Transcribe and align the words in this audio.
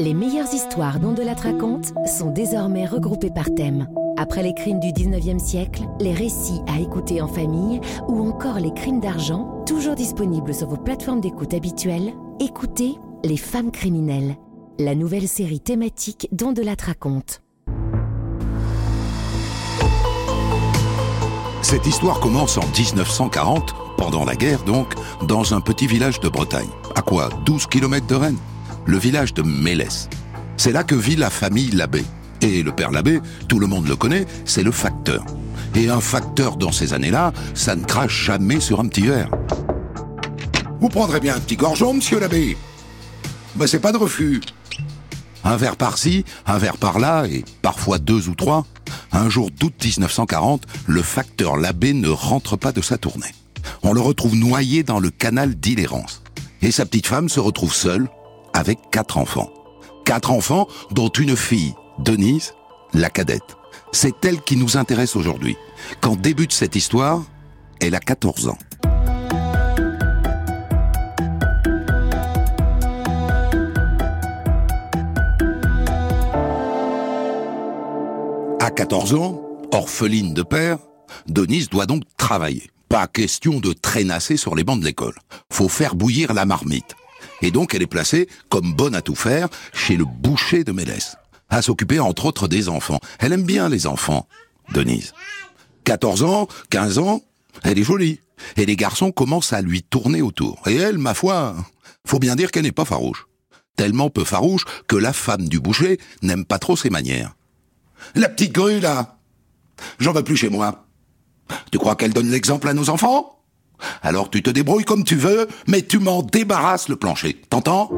Les 0.00 0.14
meilleures 0.14 0.54
histoires 0.54 0.98
dont 0.98 1.12
de 1.12 1.22
la 1.22 1.34
raconte 1.34 1.92
sont 2.06 2.30
désormais 2.30 2.86
regroupées 2.86 3.28
par 3.28 3.54
thème. 3.54 3.86
Après 4.16 4.42
les 4.42 4.54
crimes 4.54 4.80
du 4.80 4.92
19e 4.92 5.38
siècle, 5.38 5.82
les 6.00 6.14
récits 6.14 6.62
à 6.68 6.80
écouter 6.80 7.20
en 7.20 7.28
famille 7.28 7.82
ou 8.08 8.26
encore 8.26 8.60
les 8.60 8.72
crimes 8.72 9.00
d'argent, 9.00 9.62
toujours 9.66 9.96
disponibles 9.96 10.54
sur 10.54 10.68
vos 10.68 10.78
plateformes 10.78 11.20
d'écoute 11.20 11.52
habituelles, 11.52 12.14
écoutez 12.40 12.94
Les 13.24 13.36
femmes 13.36 13.70
criminelles, 13.70 14.36
la 14.78 14.94
nouvelle 14.94 15.28
série 15.28 15.60
thématique 15.60 16.28
dont 16.32 16.52
de 16.52 16.62
la 16.62 16.76
raconte. 16.82 17.42
Cette 21.60 21.86
histoire 21.86 22.20
commence 22.20 22.56
en 22.56 22.66
1940, 22.74 23.74
pendant 23.98 24.24
la 24.24 24.34
guerre 24.34 24.62
donc, 24.62 24.94
dans 25.28 25.52
un 25.52 25.60
petit 25.60 25.86
village 25.86 26.20
de 26.20 26.30
Bretagne. 26.30 26.70
À 26.94 27.02
quoi 27.02 27.28
12 27.44 27.66
km 27.66 28.06
de 28.06 28.14
Rennes 28.14 28.38
Le 28.90 28.98
village 28.98 29.34
de 29.34 29.42
Mélès. 29.42 30.08
C'est 30.56 30.72
là 30.72 30.82
que 30.82 30.96
vit 30.96 31.14
la 31.14 31.30
famille 31.30 31.70
Labbé. 31.70 32.04
Et 32.40 32.64
le 32.64 32.72
père 32.72 32.90
Labbé, 32.90 33.20
tout 33.46 33.60
le 33.60 33.68
monde 33.68 33.86
le 33.86 33.94
connaît, 33.94 34.26
c'est 34.44 34.64
le 34.64 34.72
facteur. 34.72 35.24
Et 35.76 35.88
un 35.88 36.00
facteur 36.00 36.56
dans 36.56 36.72
ces 36.72 36.92
années-là, 36.92 37.32
ça 37.54 37.76
ne 37.76 37.84
crache 37.84 38.24
jamais 38.24 38.58
sur 38.58 38.80
un 38.80 38.88
petit 38.88 39.02
verre. 39.02 39.30
Vous 40.80 40.88
prendrez 40.88 41.20
bien 41.20 41.36
un 41.36 41.38
petit 41.38 41.54
gorgeon, 41.54 41.94
monsieur 41.94 42.18
Labbé 42.18 42.56
Ben 43.54 43.68
c'est 43.68 43.78
pas 43.78 43.92
de 43.92 43.96
refus. 43.96 44.40
Un 45.44 45.56
verre 45.56 45.76
par-ci, 45.76 46.24
un 46.44 46.58
verre 46.58 46.76
par-là, 46.76 47.26
et 47.26 47.44
parfois 47.62 47.98
deux 47.98 48.28
ou 48.28 48.34
trois. 48.34 48.66
Un 49.12 49.28
jour 49.28 49.52
d'août 49.52 49.74
1940, 49.84 50.64
le 50.88 51.02
facteur 51.02 51.56
Labbé 51.56 51.92
ne 51.92 52.08
rentre 52.08 52.56
pas 52.56 52.72
de 52.72 52.80
sa 52.80 52.98
tournée. 52.98 53.34
On 53.84 53.92
le 53.92 54.00
retrouve 54.00 54.34
noyé 54.34 54.82
dans 54.82 54.98
le 54.98 55.10
canal 55.10 55.54
d'Illérance. 55.54 56.22
Et 56.60 56.72
sa 56.72 56.86
petite 56.86 57.06
femme 57.06 57.28
se 57.28 57.38
retrouve 57.38 57.72
seule 57.72 58.08
avec 58.52 58.78
quatre 58.90 59.18
enfants. 59.18 59.50
Quatre 60.04 60.30
enfants, 60.30 60.66
dont 60.90 61.08
une 61.08 61.36
fille, 61.36 61.74
Denise, 61.98 62.54
la 62.94 63.10
cadette. 63.10 63.56
C'est 63.92 64.24
elle 64.24 64.40
qui 64.40 64.56
nous 64.56 64.76
intéresse 64.76 65.16
aujourd'hui. 65.16 65.56
Quand 66.00 66.16
débute 66.16 66.52
cette 66.52 66.76
histoire, 66.76 67.22
elle 67.80 67.94
a 67.94 68.00
14 68.00 68.48
ans. 68.48 68.58
À 78.60 78.70
14 78.70 79.14
ans, 79.14 79.40
orpheline 79.72 80.34
de 80.34 80.42
père, 80.42 80.78
Denise 81.26 81.68
doit 81.68 81.86
donc 81.86 82.02
travailler. 82.16 82.70
Pas 82.88 83.06
question 83.06 83.60
de 83.60 83.72
traînasser 83.72 84.36
sur 84.36 84.54
les 84.54 84.64
bancs 84.64 84.80
de 84.80 84.84
l'école. 84.84 85.14
Faut 85.52 85.68
faire 85.68 85.94
bouillir 85.94 86.34
la 86.34 86.44
marmite. 86.44 86.96
Et 87.42 87.50
donc 87.50 87.74
elle 87.74 87.82
est 87.82 87.86
placée, 87.86 88.28
comme 88.48 88.74
bonne 88.74 88.94
à 88.94 89.02
tout 89.02 89.14
faire, 89.14 89.48
chez 89.72 89.96
le 89.96 90.04
boucher 90.04 90.64
de 90.64 90.72
Mélès. 90.72 91.16
À 91.48 91.62
s'occuper 91.62 91.98
entre 91.98 92.26
autres 92.26 92.48
des 92.48 92.68
enfants. 92.68 93.00
Elle 93.18 93.32
aime 93.32 93.44
bien 93.44 93.68
les 93.68 93.86
enfants, 93.86 94.28
Denise. 94.72 95.12
14 95.84 96.22
ans, 96.22 96.48
15 96.70 96.98
ans, 96.98 97.22
elle 97.64 97.78
est 97.78 97.84
jolie. 97.84 98.20
Et 98.56 98.66
les 98.66 98.76
garçons 98.76 99.12
commencent 99.12 99.52
à 99.52 99.60
lui 99.60 99.82
tourner 99.82 100.22
autour. 100.22 100.62
Et 100.66 100.76
elle, 100.76 100.98
ma 100.98 101.14
foi, 101.14 101.56
faut 102.06 102.18
bien 102.18 102.36
dire 102.36 102.50
qu'elle 102.50 102.64
n'est 102.64 102.72
pas 102.72 102.84
farouche. 102.84 103.26
Tellement 103.76 104.10
peu 104.10 104.24
farouche 104.24 104.64
que 104.86 104.96
la 104.96 105.12
femme 105.12 105.48
du 105.48 105.60
boucher 105.60 105.98
n'aime 106.22 106.44
pas 106.44 106.58
trop 106.58 106.76
ses 106.76 106.90
manières. 106.90 107.34
La 108.14 108.28
petite 108.28 108.52
grue, 108.52 108.80
là 108.80 109.18
J'en 109.98 110.12
veux 110.12 110.22
plus 110.22 110.36
chez 110.36 110.48
moi. 110.48 110.86
Tu 111.72 111.78
crois 111.78 111.96
qu'elle 111.96 112.12
donne 112.12 112.30
l'exemple 112.30 112.68
à 112.68 112.74
nos 112.74 112.90
enfants? 112.90 113.39
Alors 114.02 114.30
tu 114.30 114.42
te 114.42 114.50
débrouilles 114.50 114.84
comme 114.84 115.04
tu 115.04 115.16
veux, 115.16 115.48
mais 115.66 115.82
tu 115.82 115.98
m'en 115.98 116.22
débarrasses 116.22 116.88
le 116.88 116.96
plancher. 116.96 117.40
T'entends? 117.48 117.90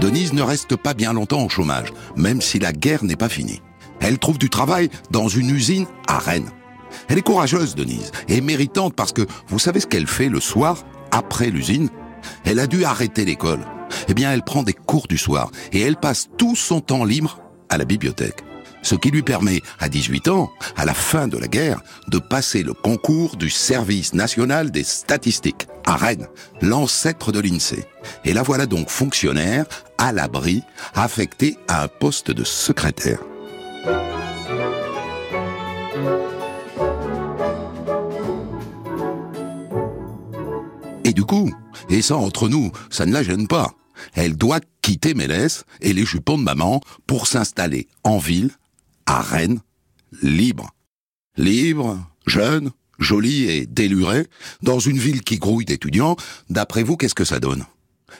Denise 0.00 0.32
ne 0.32 0.42
reste 0.42 0.76
pas 0.76 0.94
bien 0.94 1.12
longtemps 1.12 1.44
au 1.44 1.50
chômage, 1.50 1.92
même 2.16 2.40
si 2.40 2.58
la 2.58 2.72
guerre 2.72 3.04
n'est 3.04 3.16
pas 3.16 3.28
finie. 3.28 3.60
Elle 4.00 4.18
trouve 4.18 4.38
du 4.38 4.48
travail 4.48 4.88
dans 5.10 5.28
une 5.28 5.50
usine 5.50 5.86
à 6.08 6.18
Rennes. 6.18 6.50
Elle 7.08 7.18
est 7.18 7.22
courageuse, 7.22 7.74
Denise, 7.74 8.10
et 8.28 8.40
méritante 8.40 8.94
parce 8.94 9.12
que 9.12 9.26
vous 9.48 9.58
savez 9.58 9.78
ce 9.78 9.86
qu'elle 9.86 10.06
fait 10.06 10.30
le 10.30 10.40
soir, 10.40 10.84
après 11.10 11.50
l'usine? 11.50 11.90
Elle 12.44 12.60
a 12.60 12.66
dû 12.66 12.84
arrêter 12.84 13.26
l'école. 13.26 13.60
Eh 14.08 14.14
bien, 14.14 14.32
elle 14.32 14.42
prend 14.42 14.62
des 14.62 14.72
cours 14.72 15.06
du 15.06 15.18
soir 15.18 15.50
et 15.72 15.80
elle 15.80 15.96
passe 15.96 16.28
tout 16.38 16.56
son 16.56 16.80
temps 16.80 17.04
libre 17.04 17.38
à 17.68 17.78
la 17.78 17.84
bibliothèque. 17.84 18.44
Ce 18.82 18.94
qui 18.94 19.10
lui 19.10 19.22
permet, 19.22 19.60
à 19.78 19.88
18 19.88 20.28
ans, 20.28 20.50
à 20.76 20.84
la 20.84 20.94
fin 20.94 21.28
de 21.28 21.36
la 21.36 21.48
guerre, 21.48 21.82
de 22.08 22.18
passer 22.18 22.62
le 22.62 22.72
concours 22.72 23.36
du 23.36 23.50
Service 23.50 24.14
national 24.14 24.70
des 24.70 24.84
statistiques 24.84 25.66
à 25.84 25.96
Rennes, 25.96 26.28
l'ancêtre 26.62 27.32
de 27.32 27.40
l'INSEE. 27.40 27.84
Et 28.24 28.32
la 28.32 28.42
voilà 28.42 28.66
donc 28.66 28.88
fonctionnaire, 28.88 29.66
à 29.98 30.12
l'abri, 30.12 30.62
affectée 30.94 31.58
à 31.68 31.84
un 31.84 31.88
poste 31.88 32.30
de 32.30 32.44
secrétaire. 32.44 33.20
Et 41.04 41.12
du 41.12 41.24
coup, 41.24 41.50
et 41.88 42.02
ça 42.02 42.16
entre 42.16 42.48
nous, 42.48 42.70
ça 42.88 43.04
ne 43.04 43.12
la 43.12 43.22
gêne 43.22 43.48
pas. 43.48 43.72
Elle 44.14 44.36
doit 44.36 44.60
quitter 44.82 45.14
Mélès 45.14 45.64
et 45.80 45.92
les 45.92 46.04
jupons 46.04 46.38
de 46.38 46.42
maman 46.42 46.80
pour 47.06 47.26
s'installer 47.26 47.88
en 48.04 48.18
ville, 48.18 48.50
à 49.06 49.20
Rennes, 49.20 49.60
libre. 50.22 50.70
Libre, 51.36 51.98
jeune, 52.26 52.70
jolie 52.98 53.44
et 53.44 53.66
délurée, 53.66 54.26
dans 54.62 54.78
une 54.78 54.98
ville 54.98 55.22
qui 55.22 55.38
grouille 55.38 55.64
d'étudiants, 55.64 56.16
d'après 56.48 56.82
vous, 56.82 56.96
qu'est-ce 56.96 57.14
que 57.14 57.24
ça 57.24 57.40
donne? 57.40 57.64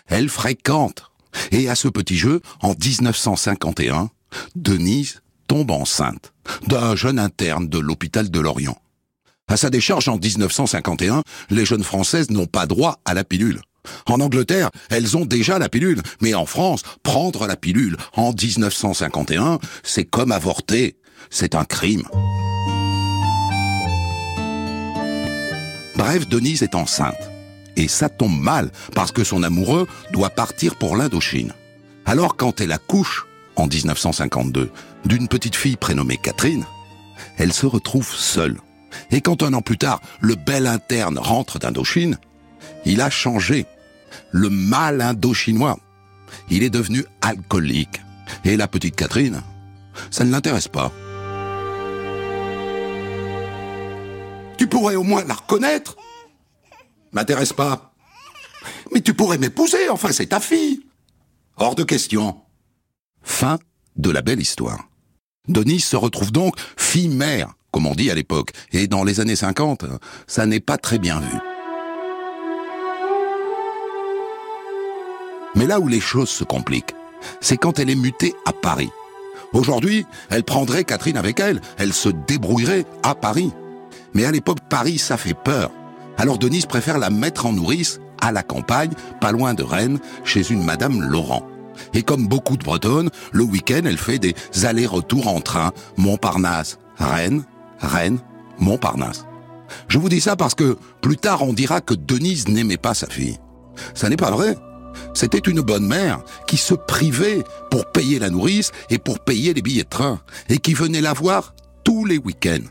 Elle 0.07 0.29
fréquente. 0.29 1.11
Et 1.53 1.69
à 1.69 1.75
ce 1.75 1.89
petit 1.89 2.17
jeu, 2.17 2.41
en 2.61 2.75
1951, 2.75 4.11
Denise 4.57 5.21
tombe 5.47 5.71
enceinte 5.71 6.33
d'un 6.67 6.97
jeune 6.97 7.19
interne 7.19 7.69
de 7.69 7.79
l'hôpital 7.79 8.31
de 8.31 8.41
Lorient. 8.41 8.81
À 9.49 9.57
sa 9.57 9.71
décharge 9.71 10.09
en 10.09 10.17
1951, 10.17 11.23
les 11.51 11.65
jeunes 11.65 11.83
françaises 11.83 12.31
n'ont 12.31 12.47
pas 12.47 12.67
droit 12.67 13.01
à 13.05 13.15
la 13.15 13.25
pilule. 13.25 13.61
En 14.07 14.21
Angleterre, 14.21 14.71
elles 14.91 15.17
ont 15.17 15.25
déjà 15.25 15.59
la 15.59 15.69
pilule, 15.69 16.03
mais 16.21 16.35
en 16.35 16.47
France, 16.47 16.83
prendre 17.03 17.47
la 17.47 17.57
pilule 17.57 17.97
en 18.15 18.33
1951, 18.33 19.59
c'est 19.83 20.05
comme 20.05 20.33
avorter, 20.33 20.97
c'est 21.31 21.55
un 21.55 21.65
crime. 21.65 22.05
Bref, 25.97 26.29
Denise 26.29 26.63
est 26.63 26.75
enceinte. 26.75 27.31
Et 27.77 27.89
ça 27.89 28.09
tombe 28.09 28.39
mal, 28.39 28.71
parce 28.95 29.13
que 29.13 29.25
son 29.25 29.43
amoureux 29.43 29.87
doit 30.13 30.31
partir 30.31 30.77
pour 30.77 30.97
l'Indochine. 30.97 31.53
Alors 32.05 32.37
quand 32.37 32.61
elle 32.61 32.73
accouche, 32.73 33.27
en 33.57 33.67
1952, 33.67 34.71
d'une 35.05 35.29
petite 35.29 35.57
fille 35.57 35.77
prénommée 35.77 36.17
Catherine, 36.17 36.65
elle 37.37 37.53
se 37.53 37.67
retrouve 37.67 38.09
seule. 38.09 38.59
Et 39.11 39.21
quand 39.21 39.43
un 39.43 39.55
an 39.55 39.63
plus 39.63 39.79
tard, 39.79 40.01
le 40.21 40.35
bel 40.35 40.67
interne 40.67 41.19
rentre 41.19 41.59
d'Indochine, 41.59 42.19
il 42.85 43.01
a 43.01 43.11
changé. 43.11 43.67
Le 44.33 44.51
mal 44.51 45.01
indochinois. 45.01 45.79
Il 46.49 46.63
est 46.63 46.71
devenu 46.71 47.05
alcoolique. 47.21 48.01
Et 48.45 48.57
la 48.57 48.69
petite 48.69 48.97
Catherine, 48.97 49.43
ça 50.11 50.25
ne 50.25 50.31
l'intéresse 50.31 50.69
pas. 50.69 50.93
Tu 54.57 54.67
pourrais 54.67 54.97
au 54.97 55.03
moins 55.03 55.25
la 55.25 55.35
reconnaître. 55.35 55.97
M'intéresse 57.13 57.53
pas. 57.53 57.93
Mais 58.93 59.01
tu 59.01 59.15
pourrais 59.15 59.39
m'épouser, 59.39 59.89
enfin 59.89 60.13
c'est 60.13 60.27
ta 60.27 60.41
fille. 60.41 60.83
Hors 61.57 61.75
de 61.75 61.83
question. 61.83 62.41
Fin 63.23 63.59
de 63.97 64.11
la 64.11 64.23
belle 64.23 64.41
histoire. 64.41 64.89
Denise 65.49 65.85
se 65.85 65.97
retrouve 65.97 66.33
donc 66.33 66.57
fille-mère, 66.77 67.55
comme 67.71 67.87
on 67.87 67.95
dit 67.95 68.11
à 68.11 68.15
l'époque, 68.15 68.53
et 68.73 68.87
dans 68.87 69.05
les 69.05 69.21
années 69.21 69.37
50, 69.37 69.85
ça 70.27 70.47
n'est 70.47 70.61
pas 70.61 70.79
très 70.79 70.99
bien 70.99 71.21
vu. 71.21 71.39
Mais 75.55 75.67
là 75.67 75.81
où 75.81 75.89
les 75.89 76.01
choses 76.01 76.29
se 76.29 76.45
compliquent, 76.45 76.95
c'est 77.41 77.57
quand 77.57 77.79
elle 77.79 77.91
est 77.91 77.95
mutée 77.95 78.35
à 78.47 78.53
Paris. 78.53 78.91
Aujourd'hui, 79.53 80.07
elle 80.31 80.45
prendrait 80.45 80.85
Catherine 80.85 81.17
avec 81.17 81.41
elle, 81.41 81.61
elle 81.77 81.93
se 81.93 82.09
débrouillerait 82.09 82.87
à 83.03 83.15
Paris. 83.15 83.53
Mais 84.15 84.25
à 84.25 84.31
l'époque, 84.31 84.61
Paris, 84.69 84.99
ça 84.99 85.17
fait 85.17 85.35
peur. 85.35 85.71
Alors 86.17 86.39
Denise 86.39 86.67
préfère 86.67 86.99
la 86.99 87.11
mettre 87.11 87.47
en 87.47 87.53
nourrice 87.53 88.01
à 88.21 88.33
la 88.33 88.43
campagne, 88.43 88.93
pas 89.21 89.33
loin 89.33 89.55
de 89.55 89.63
Rennes, 89.63 89.99
chez 90.25 90.51
une 90.51 90.63
Madame 90.63 91.01
Laurent. 91.03 91.47
Et 91.95 92.03
comme 92.03 92.29
beaucoup 92.29 92.57
de 92.57 92.65
Bretonnes, 92.65 93.11
le 93.33 93.43
week-end, 93.43 93.83
elle 93.85 93.97
fait 93.97 94.19
des 94.19 94.35
allers-retours 94.65 95.29
en 95.29 95.41
train, 95.41 95.73
Montparnasse, 95.97 96.79
Rennes, 96.99 97.45
Rennes, 97.81 98.19
Montparnasse. 98.59 99.25
Je 99.89 99.99
vous 99.99 100.09
dis 100.09 100.21
ça 100.21 100.37
parce 100.37 100.55
que 100.55 100.77
plus 101.01 101.17
tard 101.17 101.43
on 101.43 101.53
dira 101.53 101.81
que 101.81 101.95
Denise 101.95 102.49
n'aimait 102.49 102.77
pas 102.77 102.95
sa 102.95 103.07
fille. 103.07 103.39
Ça 103.95 104.09
n'est 104.09 104.17
pas 104.17 104.31
vrai. 104.31 104.57
C'était 105.15 105.39
une 105.39 105.61
bonne 105.61 105.87
mère 105.87 106.21
qui 106.47 106.57
se 106.57 106.75
privait 106.75 107.45
pour 107.71 107.91
payer 107.91 108.19
la 108.19 108.31
nourrice 108.31 108.73
et 108.89 108.99
pour 108.99 109.21
payer 109.21 109.55
les 109.55 109.63
billets 109.63 109.85
de 109.85 109.89
train, 109.89 110.21
et 110.49 110.59
qui 110.59 110.75
venait 110.75 111.01
la 111.01 111.13
voir 111.13 111.55
tous 111.85 112.05
les 112.05 112.19
week-ends. 112.19 112.69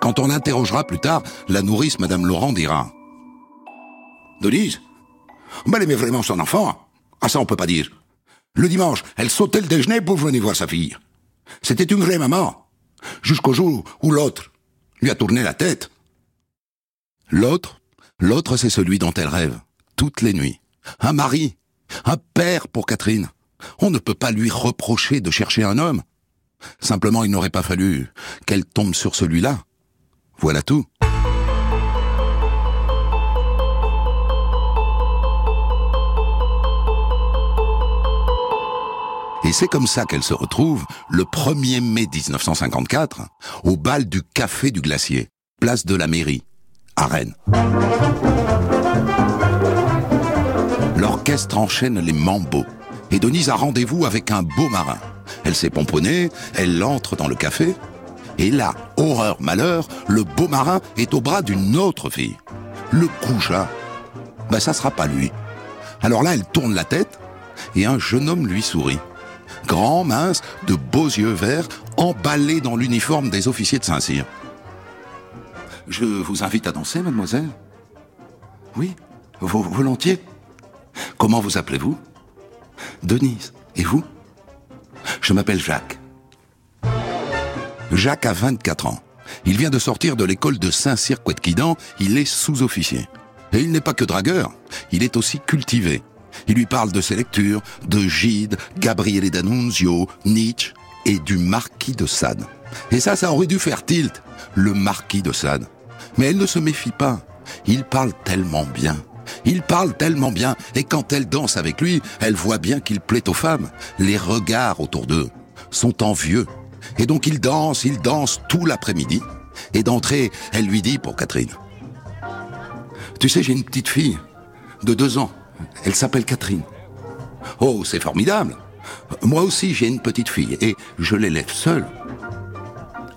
Quand 0.00 0.18
on 0.18 0.26
l'interrogera 0.26 0.84
plus 0.84 0.98
tard, 0.98 1.22
la 1.48 1.62
nourrice, 1.62 1.98
Madame 1.98 2.26
Laurent, 2.26 2.52
dira 2.52 2.92
Denise, 4.42 4.82
elle 5.66 5.82
aimait 5.82 5.94
vraiment 5.94 6.22
son 6.22 6.40
enfant. 6.40 6.78
Ah 7.22 7.28
ça, 7.30 7.38
on 7.38 7.42
ne 7.42 7.46
peut 7.46 7.56
pas 7.56 7.66
dire. 7.66 7.90
Le 8.54 8.68
dimanche, 8.68 9.02
elle 9.16 9.30
sautait 9.30 9.62
le 9.62 9.66
déjeuner 9.66 10.00
pour 10.00 10.16
venir 10.16 10.42
voir 10.42 10.54
sa 10.54 10.66
fille. 10.66 10.96
C'était 11.62 11.84
une 11.84 12.02
vraie 12.02 12.18
maman. 12.18 12.66
Jusqu'au 13.22 13.52
jour 13.52 13.84
où 14.02 14.10
l'autre, 14.10 14.52
lui 15.00 15.10
a 15.10 15.14
tourné 15.14 15.42
la 15.42 15.54
tête. 15.54 15.90
L'autre, 17.30 17.80
l'autre 18.18 18.56
c'est 18.56 18.70
celui 18.70 18.98
dont 18.98 19.12
elle 19.14 19.28
rêve, 19.28 19.58
toutes 19.96 20.20
les 20.20 20.32
nuits. 20.32 20.60
Un 21.00 21.12
mari, 21.12 21.56
un 22.04 22.16
père 22.16 22.68
pour 22.68 22.86
Catherine. 22.86 23.28
On 23.78 23.90
ne 23.90 23.98
peut 23.98 24.14
pas 24.14 24.30
lui 24.30 24.50
reprocher 24.50 25.20
de 25.20 25.30
chercher 25.30 25.64
un 25.64 25.78
homme. 25.78 26.02
Simplement, 26.80 27.24
il 27.24 27.30
n'aurait 27.30 27.50
pas 27.50 27.62
fallu 27.62 28.08
qu'elle 28.46 28.64
tombe 28.64 28.94
sur 28.94 29.14
celui-là. 29.14 29.64
Voilà 30.38 30.62
tout. 30.62 30.86
C'est 39.54 39.68
comme 39.68 39.86
ça 39.86 40.04
qu'elle 40.04 40.24
se 40.24 40.34
retrouve, 40.34 40.84
le 41.08 41.22
1er 41.22 41.80
mai 41.80 42.08
1954, 42.12 43.20
au 43.62 43.76
bal 43.76 44.04
du 44.04 44.20
Café 44.34 44.72
du 44.72 44.80
Glacier, 44.80 45.28
place 45.60 45.86
de 45.86 45.94
la 45.94 46.08
mairie, 46.08 46.42
à 46.96 47.06
Rennes. 47.06 47.34
L'orchestre 50.96 51.56
enchaîne 51.56 52.00
les 52.00 52.12
mambots, 52.12 52.66
et 53.12 53.20
Denise 53.20 53.48
a 53.48 53.54
rendez-vous 53.54 54.04
avec 54.04 54.32
un 54.32 54.42
beau 54.42 54.68
marin. 54.70 54.98
Elle 55.44 55.54
s'est 55.54 55.70
pomponnée, 55.70 56.30
elle 56.54 56.82
entre 56.82 57.14
dans 57.14 57.28
le 57.28 57.36
café, 57.36 57.76
et 58.38 58.50
là, 58.50 58.74
horreur, 58.96 59.36
malheur, 59.38 59.86
le 60.08 60.24
beau 60.24 60.48
marin 60.48 60.80
est 60.96 61.14
au 61.14 61.20
bras 61.20 61.42
d'une 61.42 61.76
autre 61.76 62.10
fille. 62.10 62.36
Le 62.90 63.06
coucha. 63.22 63.70
Ben 64.50 64.58
ça 64.58 64.72
sera 64.72 64.90
pas 64.90 65.06
lui. 65.06 65.30
Alors 66.02 66.24
là, 66.24 66.34
elle 66.34 66.44
tourne 66.44 66.74
la 66.74 66.84
tête, 66.84 67.20
et 67.76 67.86
un 67.86 68.00
jeune 68.00 68.28
homme 68.28 68.48
lui 68.48 68.60
sourit 68.60 68.98
grand, 69.66 70.04
mince, 70.04 70.42
de 70.66 70.74
beaux 70.74 71.06
yeux 71.06 71.32
verts, 71.32 71.68
emballé 71.96 72.60
dans 72.60 72.76
l'uniforme 72.76 73.30
des 73.30 73.48
officiers 73.48 73.78
de 73.78 73.84
Saint-Cyr. 73.84 74.24
Je 75.88 76.04
vous 76.04 76.42
invite 76.42 76.66
à 76.66 76.72
danser, 76.72 77.02
mademoiselle 77.02 77.48
Oui, 78.76 78.94
volontiers. 79.40 80.22
Comment 81.18 81.40
vous 81.40 81.58
appelez-vous? 81.58 81.98
Denise. 83.02 83.52
Et 83.76 83.82
vous? 83.82 84.04
Je 85.20 85.32
m'appelle 85.32 85.60
Jacques. 85.60 85.98
Jacques 87.92 88.26
a 88.26 88.32
24 88.32 88.86
ans. 88.86 89.00
Il 89.44 89.56
vient 89.56 89.70
de 89.70 89.78
sortir 89.78 90.16
de 90.16 90.24
l'école 90.24 90.58
de 90.58 90.70
Saint-Cyr-Quetquidan, 90.70 91.76
il 92.00 92.18
est 92.18 92.24
sous-officier. 92.24 93.08
Et 93.52 93.60
il 93.60 93.70
n'est 93.70 93.80
pas 93.80 93.94
que 93.94 94.04
dragueur, 94.04 94.52
il 94.90 95.02
est 95.02 95.16
aussi 95.16 95.40
cultivé. 95.40 96.02
Il 96.48 96.54
lui 96.54 96.66
parle 96.66 96.92
de 96.92 97.00
ses 97.00 97.16
lectures, 97.16 97.62
de 97.88 98.00
Gide, 98.00 98.56
Gabriele 98.78 99.30
D'Annunzio, 99.30 100.08
Nietzsche 100.24 100.72
et 101.06 101.18
du 101.18 101.38
marquis 101.38 101.92
de 101.92 102.06
Sade. 102.06 102.44
Et 102.90 103.00
ça, 103.00 103.16
ça 103.16 103.32
aurait 103.32 103.46
dû 103.46 103.58
faire 103.58 103.84
tilt, 103.84 104.22
le 104.54 104.74
marquis 104.74 105.22
de 105.22 105.32
Sade. 105.32 105.66
Mais 106.18 106.26
elle 106.26 106.38
ne 106.38 106.46
se 106.46 106.58
méfie 106.58 106.92
pas. 106.92 107.20
Il 107.66 107.84
parle 107.84 108.12
tellement 108.24 108.64
bien. 108.64 108.96
Il 109.44 109.62
parle 109.62 109.96
tellement 109.96 110.32
bien, 110.32 110.54
et 110.74 110.84
quand 110.84 111.12
elle 111.12 111.28
danse 111.28 111.56
avec 111.56 111.80
lui, 111.80 112.02
elle 112.20 112.34
voit 112.34 112.58
bien 112.58 112.80
qu'il 112.80 113.00
plaît 113.00 113.28
aux 113.28 113.34
femmes. 113.34 113.70
Les 113.98 114.18
regards 114.18 114.80
autour 114.80 115.06
d'eux 115.06 115.30
sont 115.70 116.02
envieux. 116.02 116.46
Et 116.98 117.06
donc 117.06 117.26
il 117.26 117.40
danse, 117.40 117.84
il 117.84 118.00
danse 118.00 118.40
tout 118.48 118.66
l'après-midi. 118.66 119.20
Et 119.72 119.82
d'entrée, 119.82 120.30
elle 120.52 120.66
lui 120.66 120.82
dit 120.82 120.98
pour 120.98 121.16
Catherine, 121.16 121.50
Tu 123.20 123.28
sais, 123.28 123.42
j'ai 123.42 123.52
une 123.52 123.64
petite 123.64 123.88
fille 123.88 124.18
de 124.82 124.94
deux 124.94 125.18
ans. 125.18 125.30
Elle 125.84 125.94
s'appelle 125.94 126.24
Catherine. 126.24 126.62
Oh, 127.60 127.84
c'est 127.84 128.02
formidable. 128.02 128.56
Moi 129.22 129.42
aussi, 129.42 129.74
j'ai 129.74 129.86
une 129.86 130.00
petite 130.00 130.28
fille 130.28 130.56
et 130.60 130.76
je 130.98 131.16
l'élève 131.16 131.50
seule. 131.50 131.86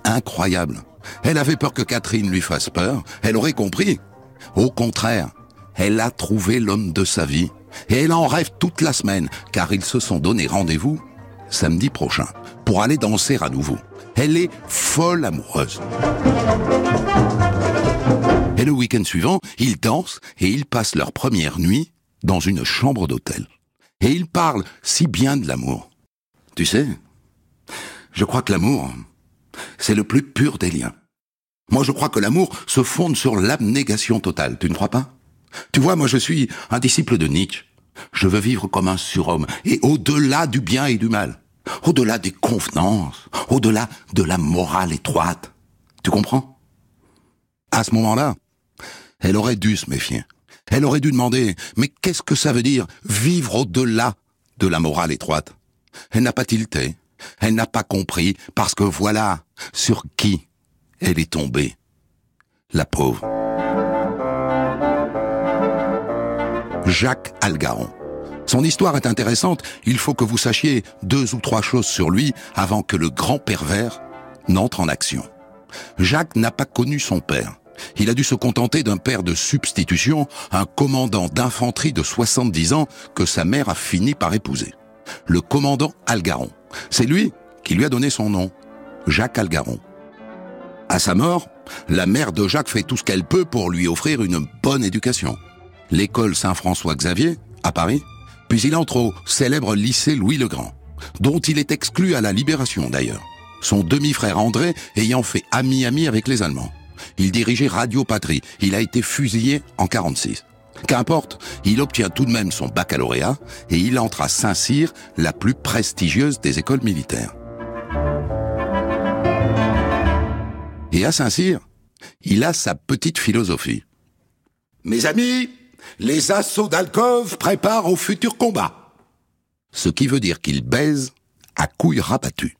Incroyable. 0.04 0.80
Elle 1.22 1.38
avait 1.38 1.56
peur 1.56 1.72
que 1.72 1.82
Catherine 1.82 2.30
lui 2.30 2.40
fasse 2.40 2.70
peur. 2.70 3.02
Elle 3.22 3.36
aurait 3.36 3.52
compris. 3.52 4.00
Au 4.56 4.70
contraire, 4.70 5.28
elle 5.74 6.00
a 6.00 6.10
trouvé 6.10 6.60
l'homme 6.60 6.92
de 6.92 7.04
sa 7.04 7.24
vie. 7.24 7.50
Et 7.88 8.04
elle 8.04 8.12
en 8.12 8.26
rêve 8.26 8.50
toute 8.58 8.80
la 8.80 8.92
semaine, 8.92 9.28
car 9.52 9.72
ils 9.72 9.84
se 9.84 10.00
sont 10.00 10.18
donné 10.18 10.46
rendez-vous 10.46 11.00
samedi 11.50 11.90
prochain 11.90 12.26
pour 12.64 12.82
aller 12.82 12.96
danser 12.96 13.38
à 13.40 13.48
nouveau. 13.48 13.78
Elle 14.16 14.36
est 14.36 14.50
folle 14.66 15.24
amoureuse. 15.24 15.80
Et 18.56 18.64
le 18.64 18.72
week-end 18.72 19.04
suivant, 19.04 19.40
ils 19.58 19.78
dansent 19.78 20.20
et 20.40 20.48
ils 20.48 20.66
passent 20.66 20.96
leur 20.96 21.12
première 21.12 21.58
nuit 21.58 21.92
dans 22.22 22.40
une 22.40 22.64
chambre 22.64 23.06
d'hôtel. 23.06 23.46
Et 24.00 24.10
il 24.10 24.26
parle 24.26 24.64
si 24.82 25.06
bien 25.06 25.36
de 25.36 25.46
l'amour. 25.46 25.90
Tu 26.54 26.64
sais, 26.66 26.86
je 28.12 28.24
crois 28.24 28.42
que 28.42 28.52
l'amour, 28.52 28.92
c'est 29.78 29.94
le 29.94 30.04
plus 30.04 30.22
pur 30.22 30.58
des 30.58 30.70
liens. 30.70 30.94
Moi, 31.70 31.84
je 31.84 31.92
crois 31.92 32.08
que 32.08 32.20
l'amour 32.20 32.54
se 32.66 32.82
fonde 32.82 33.16
sur 33.16 33.36
l'abnégation 33.36 34.20
totale. 34.20 34.58
Tu 34.58 34.68
ne 34.68 34.74
crois 34.74 34.88
pas? 34.88 35.14
Tu 35.72 35.80
vois, 35.80 35.96
moi, 35.96 36.06
je 36.06 36.16
suis 36.16 36.48
un 36.70 36.78
disciple 36.78 37.18
de 37.18 37.26
Nietzsche. 37.26 37.64
Je 38.12 38.28
veux 38.28 38.40
vivre 38.40 38.68
comme 38.68 38.88
un 38.88 38.96
surhomme, 38.96 39.46
et 39.64 39.80
au-delà 39.82 40.46
du 40.46 40.60
bien 40.60 40.86
et 40.86 40.98
du 40.98 41.08
mal, 41.08 41.40
au-delà 41.82 42.18
des 42.18 42.30
convenances, 42.30 43.28
au-delà 43.48 43.88
de 44.14 44.22
la 44.22 44.38
morale 44.38 44.92
étroite. 44.92 45.52
Tu 46.04 46.10
comprends? 46.10 46.60
À 47.72 47.82
ce 47.82 47.94
moment-là, 47.96 48.36
elle 49.18 49.36
aurait 49.36 49.56
dû 49.56 49.76
se 49.76 49.90
méfier. 49.90 50.22
Elle 50.70 50.84
aurait 50.84 51.00
dû 51.00 51.10
demander, 51.10 51.56
mais 51.76 51.88
qu'est-ce 51.88 52.22
que 52.22 52.34
ça 52.34 52.52
veut 52.52 52.62
dire 52.62 52.86
vivre 53.04 53.56
au-delà 53.56 54.14
de 54.58 54.66
la 54.66 54.80
morale 54.80 55.12
étroite? 55.12 55.54
Elle 56.10 56.22
n'a 56.22 56.32
pas 56.32 56.44
tilté, 56.44 56.96
elle 57.40 57.54
n'a 57.54 57.66
pas 57.66 57.82
compris, 57.82 58.36
parce 58.54 58.74
que 58.74 58.84
voilà 58.84 59.44
sur 59.72 60.04
qui 60.16 60.46
elle 61.00 61.18
est 61.18 61.30
tombée. 61.30 61.76
La 62.72 62.84
pauvre. 62.84 63.22
Jacques 66.86 67.34
Algaron. 67.40 67.90
Son 68.46 68.64
histoire 68.64 68.96
est 68.96 69.06
intéressante, 69.06 69.62
il 69.84 69.98
faut 69.98 70.14
que 70.14 70.24
vous 70.24 70.38
sachiez 70.38 70.82
deux 71.02 71.34
ou 71.34 71.38
trois 71.38 71.60
choses 71.60 71.86
sur 71.86 72.10
lui 72.10 72.32
avant 72.54 72.82
que 72.82 72.96
le 72.96 73.10
grand 73.10 73.38
pervers 73.38 74.00
n'entre 74.48 74.80
en 74.80 74.88
action. 74.88 75.22
Jacques 75.98 76.34
n'a 76.34 76.50
pas 76.50 76.64
connu 76.64 76.98
son 76.98 77.20
père. 77.20 77.56
Il 77.96 78.10
a 78.10 78.14
dû 78.14 78.24
se 78.24 78.34
contenter 78.34 78.82
d'un 78.82 78.96
père 78.96 79.22
de 79.22 79.34
substitution, 79.34 80.26
un 80.52 80.64
commandant 80.64 81.28
d'infanterie 81.28 81.92
de 81.92 82.02
70 82.02 82.72
ans 82.72 82.86
que 83.14 83.26
sa 83.26 83.44
mère 83.44 83.68
a 83.68 83.74
fini 83.74 84.14
par 84.14 84.34
épouser. 84.34 84.74
Le 85.26 85.40
commandant 85.40 85.92
Algaron. 86.06 86.50
C'est 86.90 87.06
lui 87.06 87.32
qui 87.64 87.74
lui 87.74 87.84
a 87.84 87.88
donné 87.88 88.10
son 88.10 88.30
nom, 88.30 88.50
Jacques 89.06 89.38
Algaron. 89.38 89.78
À 90.88 90.98
sa 90.98 91.14
mort, 91.14 91.48
la 91.88 92.06
mère 92.06 92.32
de 92.32 92.48
Jacques 92.48 92.68
fait 92.68 92.82
tout 92.82 92.96
ce 92.96 93.04
qu'elle 93.04 93.24
peut 93.24 93.44
pour 93.44 93.70
lui 93.70 93.88
offrir 93.88 94.22
une 94.22 94.46
bonne 94.62 94.84
éducation. 94.84 95.36
L'école 95.90 96.34
Saint-François-Xavier, 96.34 97.36
à 97.62 97.72
Paris, 97.72 98.02
puis 98.48 98.60
il 98.62 98.74
entre 98.74 98.96
au 98.96 99.14
célèbre 99.26 99.74
lycée 99.74 100.14
Louis-le-Grand, 100.14 100.72
dont 101.20 101.38
il 101.38 101.58
est 101.58 101.70
exclu 101.70 102.14
à 102.14 102.20
la 102.20 102.32
Libération 102.32 102.88
d'ailleurs, 102.88 103.22
son 103.60 103.82
demi-frère 103.82 104.38
André 104.38 104.74
ayant 104.96 105.22
fait 105.22 105.44
ami-ami 105.50 106.08
avec 106.08 106.28
les 106.28 106.42
Allemands. 106.42 106.72
Il 107.18 107.32
dirigeait 107.32 107.66
Radio 107.66 108.04
Patrie. 108.04 108.42
Il 108.60 108.74
a 108.74 108.80
été 108.80 109.02
fusillé 109.02 109.62
en 109.76 109.86
46. 109.86 110.44
Qu'importe, 110.86 111.42
il 111.64 111.80
obtient 111.80 112.08
tout 112.08 112.24
de 112.24 112.30
même 112.30 112.52
son 112.52 112.68
baccalauréat 112.68 113.36
et 113.70 113.76
il 113.76 113.98
entre 113.98 114.22
à 114.22 114.28
Saint-Cyr, 114.28 114.92
la 115.16 115.32
plus 115.32 115.54
prestigieuse 115.54 116.40
des 116.40 116.58
écoles 116.58 116.82
militaires. 116.82 117.34
Et 120.92 121.04
à 121.04 121.12
Saint-Cyr, 121.12 121.60
il 122.22 122.44
a 122.44 122.52
sa 122.52 122.74
petite 122.74 123.18
philosophie. 123.18 123.84
Mes 124.84 125.06
amis, 125.06 125.50
les 125.98 126.30
assauts 126.30 126.68
d'Alcove 126.68 127.38
préparent 127.38 127.86
au 127.86 127.96
futur 127.96 128.36
combat. 128.36 128.92
Ce 129.72 129.88
qui 129.88 130.06
veut 130.06 130.20
dire 130.20 130.40
qu'il 130.40 130.62
baise 130.62 131.12
à 131.56 131.66
couilles 131.66 132.00
rabattues. 132.00 132.56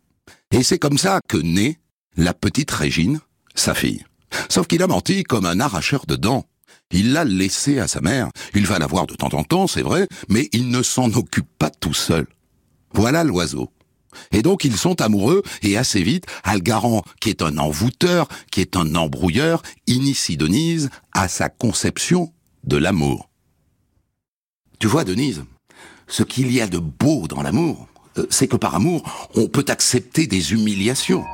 Et 0.50 0.62
c'est 0.62 0.78
comme 0.78 0.99
ça 0.99 1.21
que 1.28 1.37
naît 1.37 1.78
la 2.16 2.35
petite 2.35 2.71
Régine, 2.71 3.21
sa 3.54 3.75
fille. 3.75 4.04
Sauf 4.49 4.67
qu'il 4.67 4.83
a 4.83 4.87
menti 4.87 5.23
comme 5.23 5.47
un 5.47 5.61
arracheur 5.61 6.07
de 6.07 6.17
dents. 6.17 6.47
Il 6.91 7.13
l'a 7.13 7.25
laissée 7.25 7.79
à 7.79 7.89
sa 7.89 8.01
mère. 8.01 8.31
Il 8.55 8.67
va 8.67 8.79
la 8.79 8.87
voir 8.87 9.07
de 9.07 9.15
temps 9.15 9.35
en 9.35 9.45
temps, 9.45 9.67
c'est 9.67 9.83
vrai, 9.83 10.09
mais 10.29 10.49
il 10.53 10.71
ne 10.71 10.83
s'en 10.83 11.13
occupe 11.13 11.49
pas 11.59 11.71
tout 11.71 11.95
seul. 11.95 12.27
Voilà 12.93 13.25
l'oiseau. 13.25 13.71
Et 14.33 14.43
donc 14.43 14.65
ils 14.65 14.77
sont 14.77 15.01
amoureux, 15.03 15.43
et 15.63 15.77
assez 15.77 16.03
vite, 16.03 16.25
Algaran, 16.45 17.03
qui 17.21 17.29
est 17.29 17.43
un 17.43 17.59
envoûteur, 17.59 18.29
qui 18.51 18.61
est 18.61 18.77
un 18.77 18.95
embrouilleur, 18.95 19.63
initie 19.87 20.37
Denise 20.37 20.89
à 21.13 21.29
sa 21.29 21.49
conception 21.49 22.33
de 22.65 22.77
l'amour. 22.77 23.29
Tu 24.79 24.87
vois, 24.87 25.05
Denise, 25.05 25.45
ce 26.07 26.23
qu'il 26.23 26.53
y 26.53 26.61
a 26.61 26.67
de 26.67 26.79
beau 26.79 27.27
dans 27.29 27.43
l'amour, 27.43 27.89
euh, 28.17 28.27
c'est 28.31 28.49
que 28.49 28.57
par 28.57 28.75
amour, 28.75 29.29
on 29.35 29.49
peut 29.49 29.65
accepter 29.69 30.27
des 30.27 30.53
humiliations. 30.53 31.25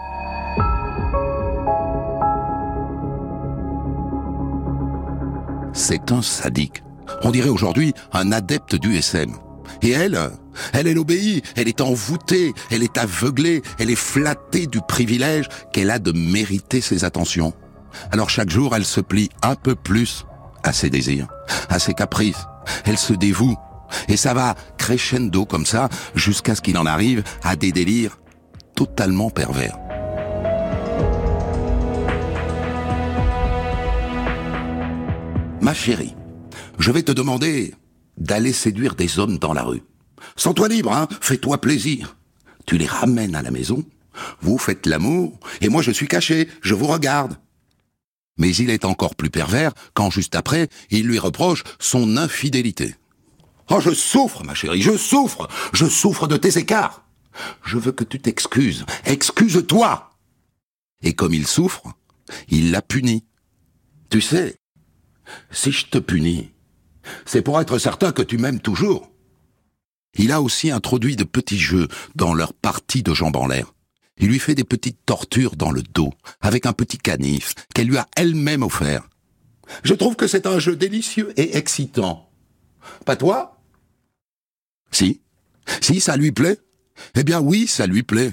C'est 5.75 6.12
un 6.12 6.23
sadique. 6.23 6.83
On 7.23 7.31
dirait 7.31 7.50
aujourd'hui 7.50 7.93
un 8.12 8.33
adepte 8.33 8.76
du 8.76 8.97
SM. 8.97 9.35
Et 9.83 9.90
elle, 9.90 10.19
elle, 10.73 10.87
elle 10.87 10.99
obéit, 10.99 11.45
elle 11.57 11.69
est 11.69 11.81
envoûtée, 11.81 12.54
elle 12.71 12.83
est 12.83 12.97
aveuglée, 12.97 13.62
elle 13.78 13.90
est 13.90 13.97
flattée 13.97 14.66
du 14.66 14.81
privilège 14.81 15.49
qu'elle 15.73 15.90
a 15.90 15.99
de 15.99 16.12
mériter 16.12 16.81
ses 16.81 17.04
attentions. 17.04 17.52
Alors 18.11 18.31
chaque 18.31 18.50
jour, 18.50 18.75
elle 18.75 18.85
se 18.85 19.00
plie 19.00 19.28
un 19.43 19.54
peu 19.54 19.75
plus 19.75 20.25
à 20.62 20.73
ses 20.73 20.90
désirs, 20.90 21.28
à 21.69 21.78
ses 21.78 21.95
caprices. 21.95 22.47
Elle 22.85 22.99
se 22.99 23.12
dévoue. 23.12 23.57
Et 24.09 24.16
ça 24.16 24.35
va 24.35 24.54
crescendo 24.78 25.45
comme 25.45 25.66
ça 25.66 25.88
jusqu'à 26.14 26.54
ce 26.54 26.62
qu'il 26.62 26.78
en 26.78 26.87
arrive 26.87 27.23
à 27.43 27.57
des 27.57 27.71
délires 27.71 28.19
totalement 28.75 29.31
pervers. 29.31 29.76
Ma 35.64 35.73
chérie, 35.73 36.14
je 36.78 36.92
vais 36.92 37.02
te 37.02 37.11
demander 37.11 37.73
d'aller 38.18 38.52
séduire 38.52 38.94
des 38.94 39.18
hommes 39.18 39.38
dans 39.38 39.54
la 39.54 39.62
rue. 39.62 39.83
Sens-toi 40.37 40.68
libre, 40.68 40.92
hein, 40.92 41.09
fais-toi 41.23 41.59
plaisir. 41.59 42.18
Tu 42.66 42.76
les 42.76 42.85
ramènes 42.85 43.35
à 43.35 43.40
la 43.40 43.50
maison, 43.50 43.83
vous 44.42 44.59
faites 44.59 44.85
l'amour, 44.85 45.40
et 45.62 45.71
moi 45.71 45.80
je 45.80 45.90
suis 45.90 46.06
caché, 46.06 46.50
je 46.61 46.75
vous 46.75 46.87
regarde. 46.87 47.38
Mais 48.37 48.54
il 48.54 48.68
est 48.68 48.85
encore 48.85 49.14
plus 49.14 49.30
pervers 49.30 49.73
quand 49.94 50.11
juste 50.11 50.35
après, 50.35 50.68
il 50.90 51.06
lui 51.06 51.18
reproche 51.18 51.64
son 51.78 52.18
infidélité. 52.18 52.97
Oh, 53.71 53.80
je 53.80 53.94
souffre, 53.94 54.44
ma 54.44 54.52
chérie, 54.52 54.83
je 54.83 54.99
souffre, 54.99 55.49
je 55.73 55.87
souffre 55.87 56.26
de 56.26 56.37
tes 56.37 56.59
écarts. 56.59 57.06
Je 57.64 57.78
veux 57.78 57.92
que 57.92 58.04
tu 58.04 58.21
t'excuses, 58.21 58.85
excuse-toi. 59.06 60.11
Et 61.02 61.14
comme 61.14 61.33
il 61.33 61.47
souffre, 61.47 61.85
il 62.50 62.71
la 62.71 62.83
punit. 62.83 63.25
Tu 64.11 64.21
sais, 64.21 64.59
si 65.50 65.73
je 65.73 65.87
te 65.87 65.99
punis, 65.99 66.50
c'est 67.26 67.43
pour 67.43 67.61
être 67.61 67.78
certain 67.78 68.12
que 68.12 68.23
tu 68.23 68.38
m'aimes 68.38 68.61
toujours. 68.61 69.11
Il 70.16 70.33
a 70.33 70.40
aussi 70.40 70.71
introduit 70.71 71.16
de 71.16 71.25
petits 71.25 71.59
jeux 71.59 71.88
dans 72.14 72.35
leur 72.35 72.54
partie 72.54 73.02
de 73.02 73.14
jambes 73.14 73.37
en 73.37 73.47
l'air. 73.47 73.75
Il 74.19 74.28
lui 74.28 74.38
fait 74.38 74.54
des 74.54 74.64
petites 74.64 75.04
tortures 75.04 75.57
dans 75.57 75.73
le 75.73 75.83
dos, 75.83 76.12
avec 76.40 76.66
un 76.66 76.73
petit 76.73 76.99
canif 76.99 77.54
qu'elle 77.75 77.88
lui 77.88 77.99
a 77.99 78.07
elle-même 78.16 78.62
offert. 78.62 79.09
Je 79.83 79.95
trouve 79.95 80.14
que 80.14 80.28
c'est 80.28 80.47
un 80.47 80.59
jeu 80.59 80.76
délicieux 80.76 81.33
et 81.37 81.57
excitant. 81.57 82.31
Pas 83.04 83.16
toi? 83.16 83.61
Si. 84.93 85.21
Si, 85.81 86.00
ça 86.00 86.16
lui 86.16 86.31
plaît 86.31 86.59
Eh 87.16 87.25
bien 87.25 87.40
oui, 87.40 87.66
ça 87.66 87.87
lui 87.87 88.02
plaît. 88.02 88.33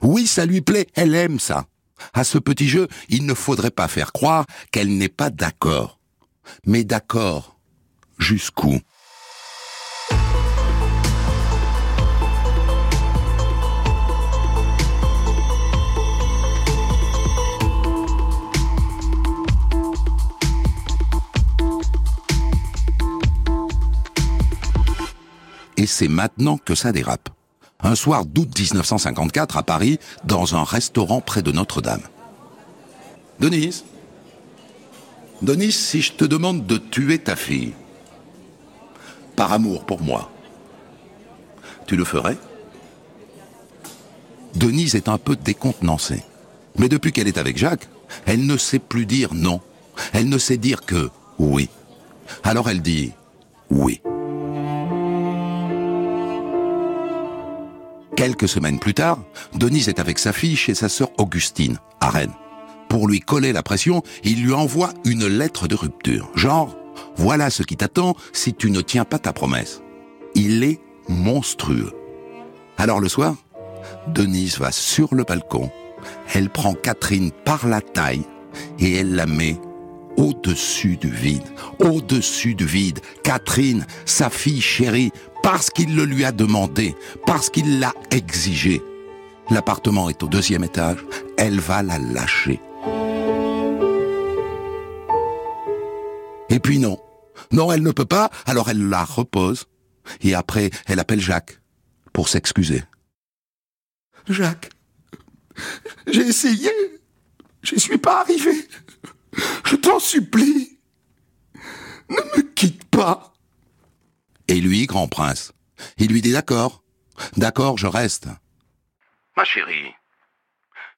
Oui, 0.00 0.26
ça 0.26 0.46
lui 0.46 0.60
plaît, 0.60 0.86
elle 0.94 1.14
aime 1.14 1.40
ça. 1.40 1.66
À 2.12 2.24
ce 2.24 2.38
petit 2.38 2.68
jeu, 2.68 2.86
il 3.08 3.26
ne 3.26 3.34
faudrait 3.34 3.70
pas 3.70 3.88
faire 3.88 4.12
croire 4.12 4.46
qu'elle 4.70 4.96
n'est 4.96 5.08
pas 5.08 5.30
d'accord. 5.30 5.95
Mais 6.64 6.84
d'accord, 6.84 7.56
jusqu'où? 8.18 8.80
Et 25.78 25.86
c'est 25.86 26.08
maintenant 26.08 26.56
que 26.56 26.74
ça 26.74 26.90
dérape. 26.90 27.28
Un 27.80 27.94
soir 27.94 28.24
d'août 28.24 28.48
1954 28.58 29.58
à 29.58 29.62
Paris, 29.62 29.98
dans 30.24 30.56
un 30.56 30.64
restaurant 30.64 31.20
près 31.20 31.42
de 31.42 31.52
Notre-Dame. 31.52 32.02
Denise? 33.38 33.84
Denise, 35.42 35.76
si 35.76 36.00
je 36.00 36.12
te 36.12 36.24
demande 36.24 36.66
de 36.66 36.78
tuer 36.78 37.18
ta 37.18 37.36
fille, 37.36 37.74
par 39.34 39.52
amour 39.52 39.84
pour 39.84 40.00
moi, 40.00 40.30
tu 41.86 41.96
le 41.96 42.04
ferais? 42.04 42.38
Denise 44.54 44.94
est 44.94 45.08
un 45.08 45.18
peu 45.18 45.36
décontenancée. 45.36 46.22
Mais 46.78 46.88
depuis 46.88 47.12
qu'elle 47.12 47.28
est 47.28 47.38
avec 47.38 47.58
Jacques, 47.58 47.88
elle 48.24 48.46
ne 48.46 48.56
sait 48.56 48.78
plus 48.78 49.06
dire 49.06 49.34
non. 49.34 49.60
Elle 50.12 50.28
ne 50.28 50.38
sait 50.38 50.56
dire 50.56 50.82
que 50.86 51.10
oui. 51.38 51.68
Alors 52.42 52.70
elle 52.70 52.80
dit 52.80 53.12
oui. 53.70 54.00
Quelques 58.16 58.48
semaines 58.48 58.78
plus 58.78 58.94
tard, 58.94 59.18
Denise 59.54 59.90
est 59.90 60.00
avec 60.00 60.18
sa 60.18 60.32
fille 60.32 60.56
chez 60.56 60.74
sa 60.74 60.88
sœur 60.88 61.10
Augustine, 61.18 61.78
à 62.00 62.08
Rennes. 62.08 62.32
Pour 62.88 63.08
lui 63.08 63.20
coller 63.20 63.52
la 63.52 63.62
pression, 63.62 64.02
il 64.24 64.42
lui 64.42 64.52
envoie 64.52 64.90
une 65.04 65.26
lettre 65.26 65.68
de 65.68 65.74
rupture. 65.74 66.30
Genre, 66.34 66.76
voilà 67.16 67.50
ce 67.50 67.62
qui 67.62 67.76
t'attend 67.76 68.14
si 68.32 68.54
tu 68.54 68.70
ne 68.70 68.80
tiens 68.80 69.04
pas 69.04 69.18
ta 69.18 69.32
promesse. 69.32 69.82
Il 70.34 70.62
est 70.64 70.80
monstrueux. 71.08 71.92
Alors 72.78 73.00
le 73.00 73.08
soir, 73.08 73.36
Denise 74.08 74.58
va 74.58 74.72
sur 74.72 75.14
le 75.14 75.24
balcon, 75.24 75.70
elle 76.34 76.50
prend 76.50 76.74
Catherine 76.74 77.30
par 77.44 77.66
la 77.66 77.80
taille 77.80 78.24
et 78.78 78.94
elle 78.94 79.14
la 79.14 79.26
met 79.26 79.58
au-dessus 80.16 80.96
du 80.96 81.10
vide, 81.10 81.44
au-dessus 81.78 82.54
du 82.54 82.64
vide. 82.64 83.00
Catherine, 83.22 83.86
sa 84.04 84.30
fille 84.30 84.60
chérie, 84.60 85.12
parce 85.42 85.70
qu'il 85.70 85.94
le 85.94 86.04
lui 86.04 86.24
a 86.24 86.32
demandé, 86.32 86.94
parce 87.26 87.50
qu'il 87.50 87.80
l'a 87.80 87.92
exigé. 88.10 88.82
L'appartement 89.50 90.08
est 90.08 90.22
au 90.22 90.26
deuxième 90.26 90.64
étage, 90.64 91.04
elle 91.36 91.60
va 91.60 91.82
la 91.82 91.98
lâcher. 91.98 92.60
Et 96.56 96.58
puis 96.58 96.78
non. 96.78 96.98
Non, 97.52 97.70
elle 97.70 97.82
ne 97.82 97.90
peut 97.92 98.06
pas, 98.06 98.30
alors 98.46 98.70
elle 98.70 98.88
la 98.88 99.04
repose. 99.04 99.66
Et 100.22 100.34
après, 100.34 100.70
elle 100.86 100.98
appelle 101.00 101.20
Jacques 101.20 101.60
pour 102.14 102.30
s'excuser. 102.30 102.82
Jacques, 104.26 104.70
j'ai 106.06 106.22
essayé. 106.22 106.70
Je 107.60 107.76
suis 107.76 107.98
pas 107.98 108.22
arrivé. 108.22 108.66
Je 109.66 109.76
t'en 109.76 109.98
supplie. 109.98 110.78
Ne 112.08 112.38
me 112.38 112.42
quitte 112.54 112.84
pas. 112.86 113.34
Et 114.48 114.58
lui, 114.58 114.86
grand 114.86 115.08
prince, 115.08 115.52
il 115.98 116.08
lui 116.10 116.22
dit 116.22 116.32
d'accord. 116.32 116.82
D'accord, 117.36 117.76
je 117.76 117.86
reste. 117.86 118.28
Ma 119.36 119.44
chérie, 119.44 119.92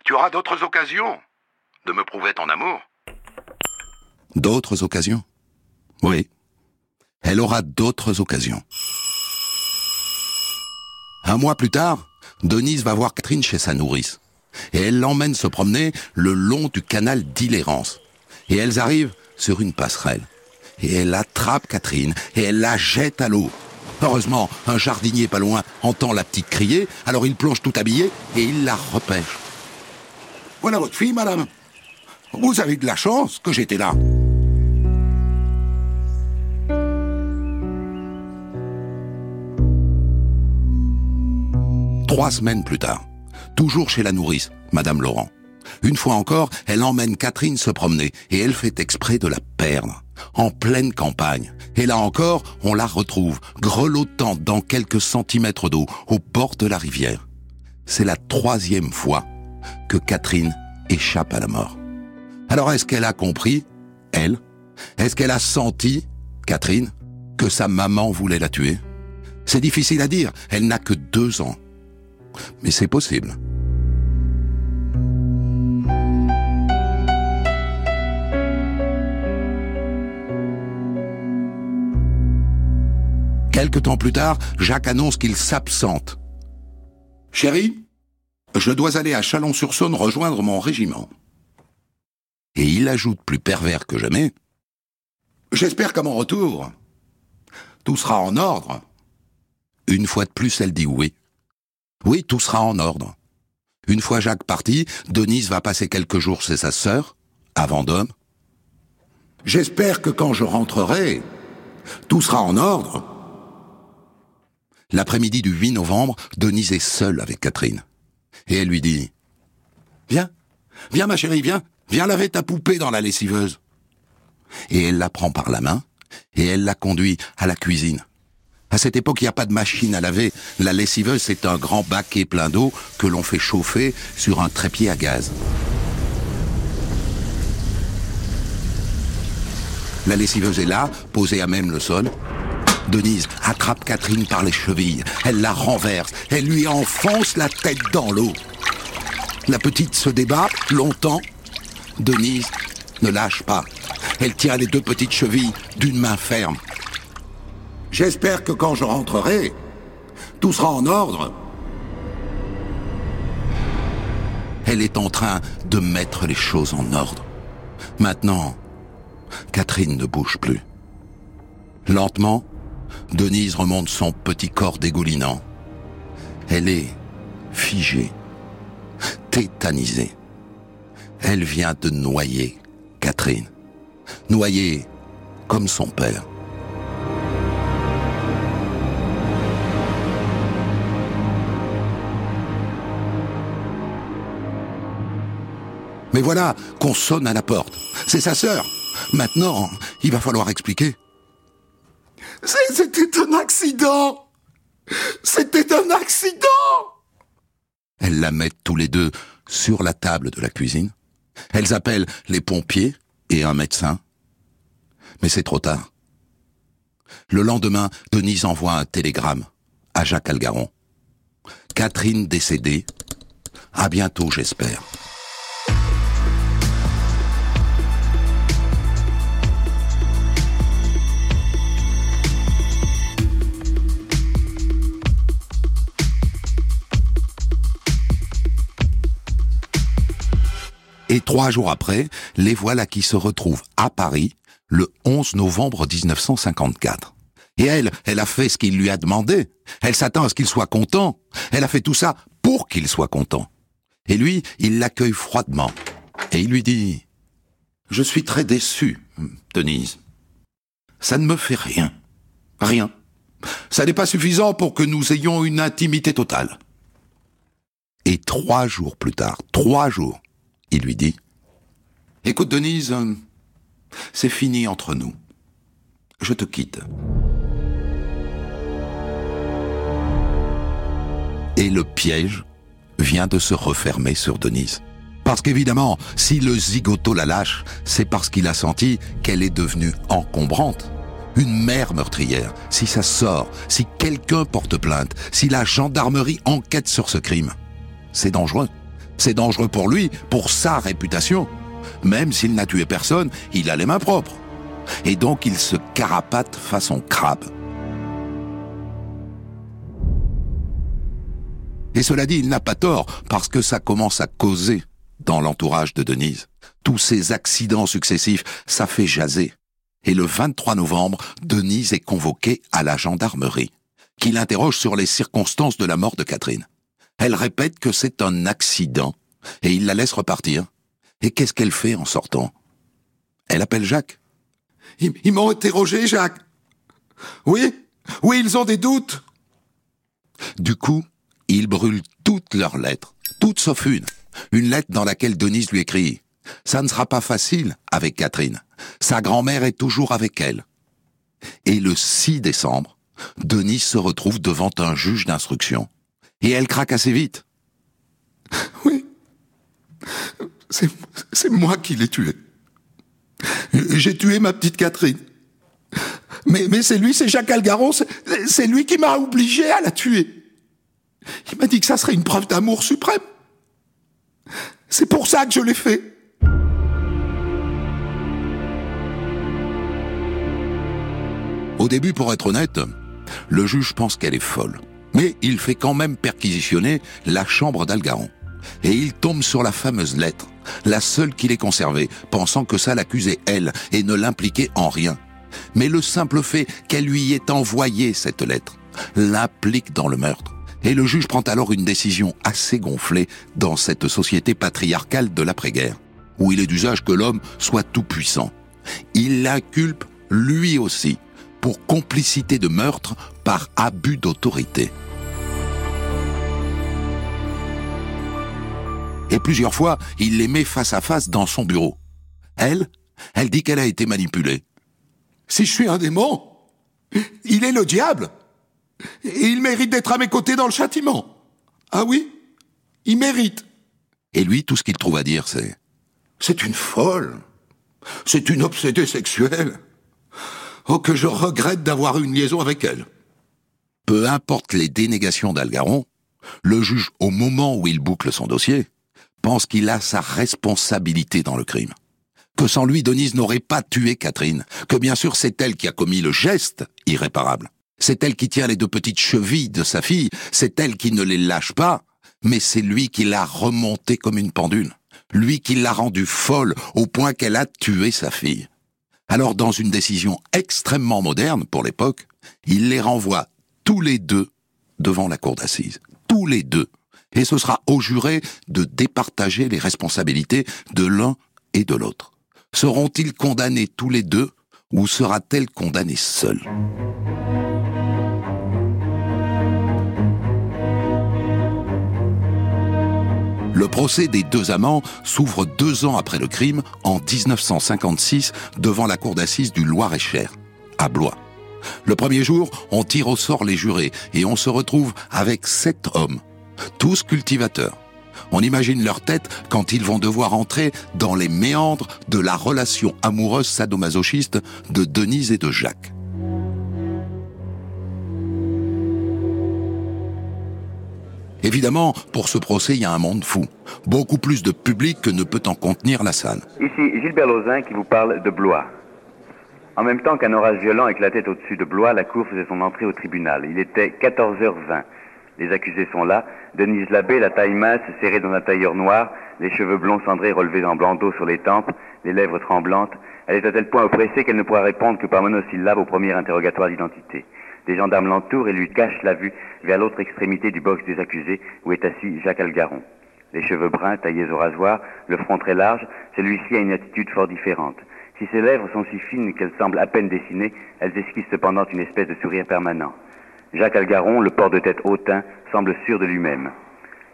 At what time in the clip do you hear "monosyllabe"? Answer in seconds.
545.42-545.99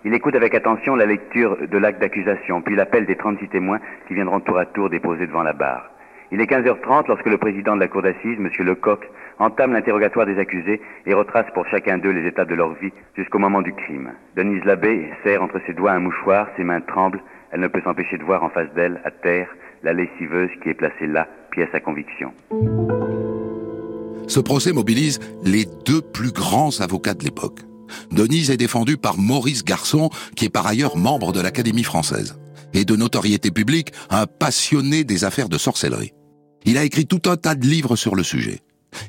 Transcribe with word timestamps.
Il 0.05 0.15
écoute 0.15 0.37
avec 0.37 0.55
attention 0.55 0.95
la 0.95 1.07
lecture 1.07 1.67
de 1.67 1.79
l'acte 1.79 2.01
d'accusation, 2.01 2.63
puis 2.63 2.77
l'appel 2.77 3.07
des 3.07 3.17
36 3.17 3.49
témoins 3.49 3.81
qui 4.07 4.15
viendront 4.15 4.39
tour 4.39 4.59
à 4.59 4.67
tour 4.67 4.89
déposer 4.89 5.27
devant 5.27 5.43
la 5.43 5.53
barre. 5.53 5.91
Il 6.31 6.41
est 6.41 6.51
15h30 6.51 7.09
lorsque 7.09 7.27
le 7.27 7.39
président 7.39 7.75
de 7.75 7.81
la 7.81 7.89
cour 7.89 8.03
d'assises, 8.03 8.39
M. 8.39 8.49
Lecoq, 8.61 9.09
entame 9.39 9.73
l'interrogatoire 9.73 10.27
des 10.27 10.39
accusés 10.39 10.81
et 11.07 11.15
retrace 11.15 11.47
pour 11.55 11.67
chacun 11.69 11.99
d'eux 11.99 12.11
les 12.11 12.27
étapes 12.27 12.49
de 12.49 12.55
leur 12.55 12.75
vie 12.75 12.93
jusqu'au 13.17 13.39
moment 13.39 13.63
du 13.63 13.73
crime. 13.73 14.13
Denise 14.37 14.65
Labbé 14.65 15.11
serre 15.23 15.43
entre 15.43 15.61
ses 15.67 15.75
doigts 15.75 15.93
un 15.93 16.01
mouchoir, 16.01 16.49
ses 16.57 16.65
mains 16.65 16.81
tremblent, 16.81 17.23
elle 17.53 17.61
ne 17.61 17.69
peut 17.69 17.81
s'empêcher 17.83 18.19
de 18.19 18.25
voir 18.25 18.43
en 18.43 18.51
face 18.51 18.73
d'elle, 18.75 19.01
à 19.05 19.11
terre, 19.11 19.49
la 19.83 19.93
lessiveuse 19.93 20.51
qui 20.63 20.71
est 20.71 20.75
placée 20.75 21.07
là, 21.07 21.29
pièce 21.51 21.69
à 21.73 21.81
conviction. 21.81 22.33
Ce 24.27 24.41
procès 24.41 24.73
mobilise 24.73 25.21
les 25.45 25.65
deux 25.85 26.01
plus 26.01 26.33
grands 26.33 26.81
avocats 26.81 27.15
de 27.15 27.25
l'époque. 27.25 27.61
Denise 28.11 28.51
est 28.51 28.57
défendue 28.57 28.97
par 28.97 29.19
Maurice 29.19 29.65
Garçon, 29.65 30.11
qui 30.35 30.47
est 30.47 30.53
par 30.53 30.67
ailleurs 30.67 30.97
membre 30.97 31.33
de 31.33 31.41
l'Académie 31.41 31.85
française, 31.85 32.39
et 32.73 32.85
de 32.85 32.97
notoriété 32.97 33.51
publique, 33.51 33.93
un 34.11 34.27
passionné 34.27 35.05
des 35.05 35.25
affaires 35.25 35.49
de 35.49 35.59
sorcellerie. 35.59 36.13
Il 36.65 36.79
a 36.79 36.85
écrit 36.85 37.07
tout 37.07 37.31
un 37.31 37.37
tas 37.37 37.55
de 37.55 37.67
livres 37.67 37.97
sur 37.97 38.15
le 38.15 38.23
sujet. 38.23 38.61